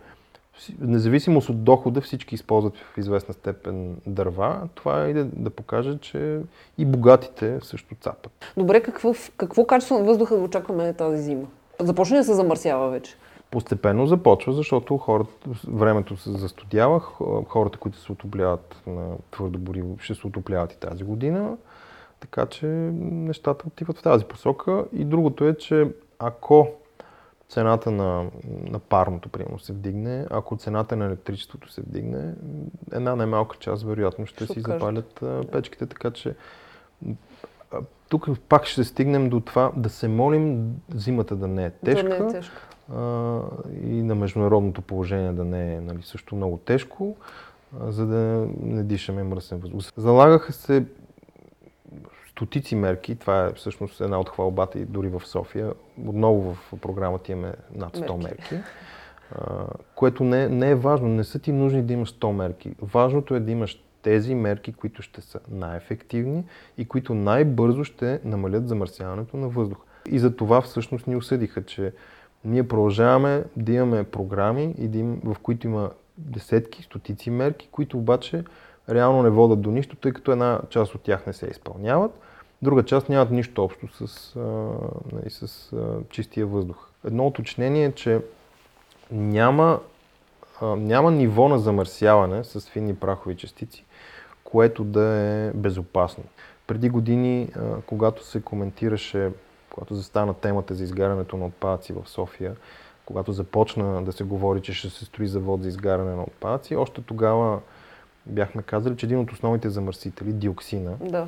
независимост 0.81 1.49
от 1.49 1.65
дохода 1.65 2.01
всички 2.01 2.35
използват 2.35 2.77
в 2.77 2.99
известна 2.99 3.35
степен 3.35 3.97
дърва, 4.07 4.69
това 4.75 5.05
е 5.05 5.13
да, 5.13 5.25
да 5.25 5.51
покаже, 5.51 5.99
че 5.99 6.41
и 6.79 6.85
богатите 6.85 7.59
също 7.63 7.95
цапат. 8.01 8.53
Добре, 8.57 8.81
какво, 8.81 9.15
какво 9.37 9.67
качество 9.67 9.99
на 9.99 10.05
въздуха 10.05 10.37
да 10.37 10.43
очакваме 10.43 10.93
тази 10.93 11.23
зима? 11.23 11.47
Започне 11.81 12.17
да 12.17 12.25
се 12.25 12.35
замърсява 12.35 12.91
вече 12.91 13.17
постепенно 13.55 14.07
започва, 14.07 14.53
защото 14.53 14.99
хората, 14.99 15.33
времето 15.69 16.17
се 16.17 16.31
застудява, 16.31 17.01
хората, 17.49 17.79
които 17.79 17.99
се 17.99 18.13
отопляват 18.13 18.83
на 18.87 19.17
твърдо 19.31 19.59
гориво, 19.59 19.99
ще 19.99 20.15
се 20.15 20.27
отопляват 20.27 20.73
и 20.73 20.79
тази 20.79 21.05
година, 21.05 21.57
така 22.21 22.47
че 22.47 22.67
нещата 22.67 23.65
отиват 23.67 23.99
в 23.99 24.03
тази 24.03 24.25
посока. 24.25 24.85
И 24.93 25.05
другото 25.05 25.45
е, 25.45 25.55
че 25.55 25.91
ако 26.19 26.69
цената 27.49 27.91
на, 27.91 28.27
на 28.49 28.79
парното, 28.79 29.29
примерно, 29.29 29.59
се 29.59 29.73
вдигне, 29.73 30.27
ако 30.31 30.57
цената 30.57 30.97
на 30.97 31.05
електричеството 31.05 31.73
се 31.73 31.81
вдигне, 31.81 32.35
една 32.93 33.17
най-малка 33.17 33.57
част, 33.57 33.83
вероятно, 33.83 34.27
ще, 34.27 34.45
ще 34.45 34.53
си 34.53 34.61
запалят 34.61 35.25
печките, 35.53 35.87
така 35.87 36.11
че 36.11 36.35
тук 38.09 38.29
пак 38.49 38.67
ще 38.67 38.85
стигнем 38.85 39.29
до 39.29 39.41
това 39.41 39.73
да 39.77 39.89
се 39.89 40.09
молим 40.09 40.75
зимата 40.95 41.37
да 41.37 41.49
не 41.49 41.65
е 41.65 41.71
тежка. 41.71 42.09
Да 42.09 42.19
не 42.19 42.27
е 42.27 42.33
тежка 42.33 42.69
и 43.83 44.03
на 44.03 44.15
международното 44.15 44.83
положение 44.83 45.33
да 45.33 45.45
не 45.45 45.75
е 45.75 45.81
нали, 45.81 46.03
също 46.03 46.37
много 46.37 46.57
тежко. 46.57 47.17
за 47.81 48.07
да 48.07 48.49
не 48.63 48.83
дишаме 48.83 49.23
мръсен 49.23 49.59
въздух. 49.59 49.83
Залагаха 49.97 50.53
се 50.53 50.85
стотици 52.31 52.77
мерки. 52.77 53.17
Това 53.17 53.47
е 53.47 53.53
всъщност 53.53 54.01
една 54.01 54.21
от 54.21 54.29
хвалбата 54.29 54.79
и 54.79 54.85
дори 54.85 55.09
в 55.09 55.23
София. 55.25 55.73
Отново 56.07 56.55
в 56.55 56.81
програмата 56.81 57.33
имаме 57.33 57.55
над 57.75 57.97
100 57.97 58.23
мерки. 58.23 58.55
мерки 58.55 58.69
което 59.95 60.25
не, 60.25 60.49
не 60.49 60.71
е 60.71 60.75
важно. 60.75 61.09
Не 61.09 61.25
са 61.25 61.39
ти 61.39 61.53
нужни 61.53 61.83
да 61.83 61.93
имаш 61.93 62.15
100 62.15 62.33
мерки. 62.33 62.75
Важното 62.83 63.35
е 63.35 63.41
да 63.41 63.53
имаш 63.53 63.85
тези 64.03 64.35
мерки, 64.35 64.73
които 64.73 65.03
ще 65.03 65.21
са 65.21 65.41
най-ефективни 65.51 66.45
и 66.79 66.85
които 66.85 67.15
най-бързо 67.15 67.85
ще 67.85 68.21
намалят 68.25 68.69
замърсяването 68.69 69.37
на 69.37 69.49
въздух. 69.49 69.79
И 70.11 70.19
за 70.19 70.37
това 70.37 70.61
всъщност 70.61 71.07
ни 71.07 71.17
осъдиха, 71.17 71.65
че 71.65 71.93
ние 72.45 72.69
продължаваме 72.69 73.45
да 73.57 73.73
имаме 73.73 74.05
програми, 74.05 74.75
в 75.25 75.37
които 75.43 75.67
има 75.67 75.91
десетки, 76.19 76.83
стотици 76.83 77.31
мерки, 77.31 77.69
които 77.73 77.99
обаче 77.99 78.45
реално 78.89 79.23
не 79.23 79.31
водят 79.31 79.61
до 79.61 79.71
нищо, 79.71 79.97
тъй 79.97 80.13
като 80.13 80.33
една 80.33 80.61
част 80.71 80.95
от 80.95 81.03
тях 81.03 81.27
не 81.27 81.33
се 81.33 81.47
изпълняват, 81.47 82.21
друга 82.63 82.83
част 82.83 83.09
нямат 83.09 83.31
нищо 83.31 83.65
общо 83.65 84.07
с, 84.07 84.37
а, 84.37 84.41
нали, 85.13 85.31
с 85.31 85.73
а, 85.73 85.79
чистия 86.11 86.47
въздух. 86.47 86.89
Едно 87.07 87.27
уточнение 87.27 87.85
е, 87.85 87.93
че 87.93 88.21
няма, 89.11 89.81
а, 90.61 90.67
няма 90.67 91.11
ниво 91.11 91.49
на 91.49 91.59
замърсяване 91.59 92.45
с 92.45 92.61
финни 92.61 92.97
прахови 92.97 93.37
частици, 93.37 93.85
което 94.45 94.85
да 94.85 95.05
е 95.05 95.51
безопасно. 95.55 96.25
Преди 96.67 96.89
години, 96.89 97.49
а, 97.57 97.61
когато 97.87 98.25
се 98.27 98.43
коментираше, 98.43 99.31
когато 99.75 99.95
застана 99.95 100.35
темата 100.35 100.75
за 100.75 100.85
изгарянето 100.85 101.37
на 101.37 101.47
отпадъци 101.47 101.93
в 101.93 102.09
София, 102.09 102.57
когато 103.07 103.33
започна 103.33 104.05
да 104.05 104.13
се 104.13 104.25
говори, 104.25 104.61
че 104.61 104.73
ще 104.73 104.91
се 104.91 105.05
строи 105.05 105.27
завод 105.27 105.63
за 105.63 105.69
изгаряне 105.69 106.15
на 106.15 106.23
отпадъци, 106.23 106.77
още 106.77 107.03
тогава 107.03 107.61
бяхме 108.27 108.63
казали, 108.63 108.97
че 108.97 109.07
един 109.07 109.19
от 109.19 109.33
основните 109.33 109.71
замърсители, 109.71 110.33
диоксина, 110.33 110.93
да. 111.01 111.27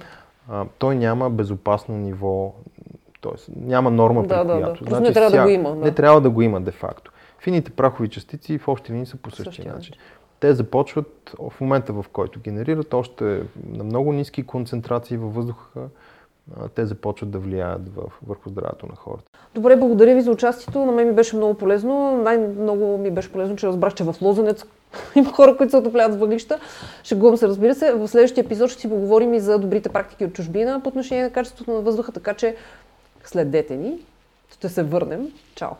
а, 0.48 0.66
той 0.78 0.96
няма 0.96 1.30
безопасно 1.30 1.96
ниво, 1.96 2.54
т.е. 3.22 3.52
няма 3.56 3.90
норма, 3.90 4.22
да, 4.22 4.28
при 4.28 4.48
да, 4.48 4.58
която. 4.58 4.84
Да. 4.84 4.90
Значи, 4.90 5.02
не 5.02 5.12
трябва 5.12 5.30
ся... 5.30 5.36
да 5.36 5.42
го 5.42 5.48
има. 5.48 5.70
Да. 5.70 5.76
Не 5.76 5.94
трябва 5.94 6.20
да 6.20 6.30
го 6.30 6.42
има, 6.42 6.60
де-факто. 6.60 7.12
Фините 7.38 7.70
прахови 7.70 8.08
частици 8.08 8.58
в 8.58 8.68
общи 8.68 8.92
линии 8.92 9.06
са 9.06 9.16
по 9.16 9.30
същия, 9.30 9.44
същия 9.44 9.74
начин. 9.74 9.94
Те 10.40 10.54
започват 10.54 11.34
в 11.50 11.60
момента, 11.60 11.92
в 11.92 12.04
който 12.12 12.40
генерират 12.40 12.94
още 12.94 13.42
на 13.66 13.84
много 13.84 14.12
ниски 14.12 14.42
концентрации 14.42 15.16
във 15.16 15.34
въздуха, 15.34 15.80
те 16.74 16.86
започват 16.86 17.30
да 17.30 17.38
влияят 17.38 17.82
върху 18.26 18.48
здравето 18.48 18.86
на 18.86 18.96
хората. 18.96 19.30
Добре, 19.54 19.76
благодаря 19.76 20.14
ви 20.14 20.20
за 20.20 20.30
участието. 20.30 20.84
На 20.84 20.92
мен 20.92 21.08
ми 21.08 21.14
беше 21.14 21.36
много 21.36 21.54
полезно. 21.54 22.16
Най-много 22.22 22.98
ми 22.98 23.10
беше 23.10 23.32
полезно, 23.32 23.56
че 23.56 23.66
разбрах, 23.66 23.94
че 23.94 24.04
в 24.04 24.14
Лозенец 24.22 24.64
има 25.14 25.32
хора, 25.32 25.56
които 25.56 25.70
се 25.70 25.76
отопляват 25.76 26.14
с 26.14 26.16
въглища. 26.16 26.58
Шегувам 27.04 27.36
се, 27.36 27.48
разбира 27.48 27.74
се. 27.74 27.92
В 27.92 28.08
следващия 28.08 28.44
епизод 28.44 28.70
ще 28.70 28.80
си 28.80 28.88
поговорим 28.88 29.34
и 29.34 29.40
за 29.40 29.58
добрите 29.58 29.88
практики 29.88 30.24
от 30.24 30.32
чужбина 30.32 30.80
по 30.82 30.88
отношение 30.88 31.24
на 31.24 31.30
качеството 31.30 31.72
на 31.72 31.80
въздуха, 31.80 32.12
така 32.12 32.34
че 32.34 32.56
следете 33.24 33.76
ни. 33.76 33.98
Ще 34.52 34.68
се 34.68 34.82
върнем. 34.82 35.32
Чао! 35.54 35.70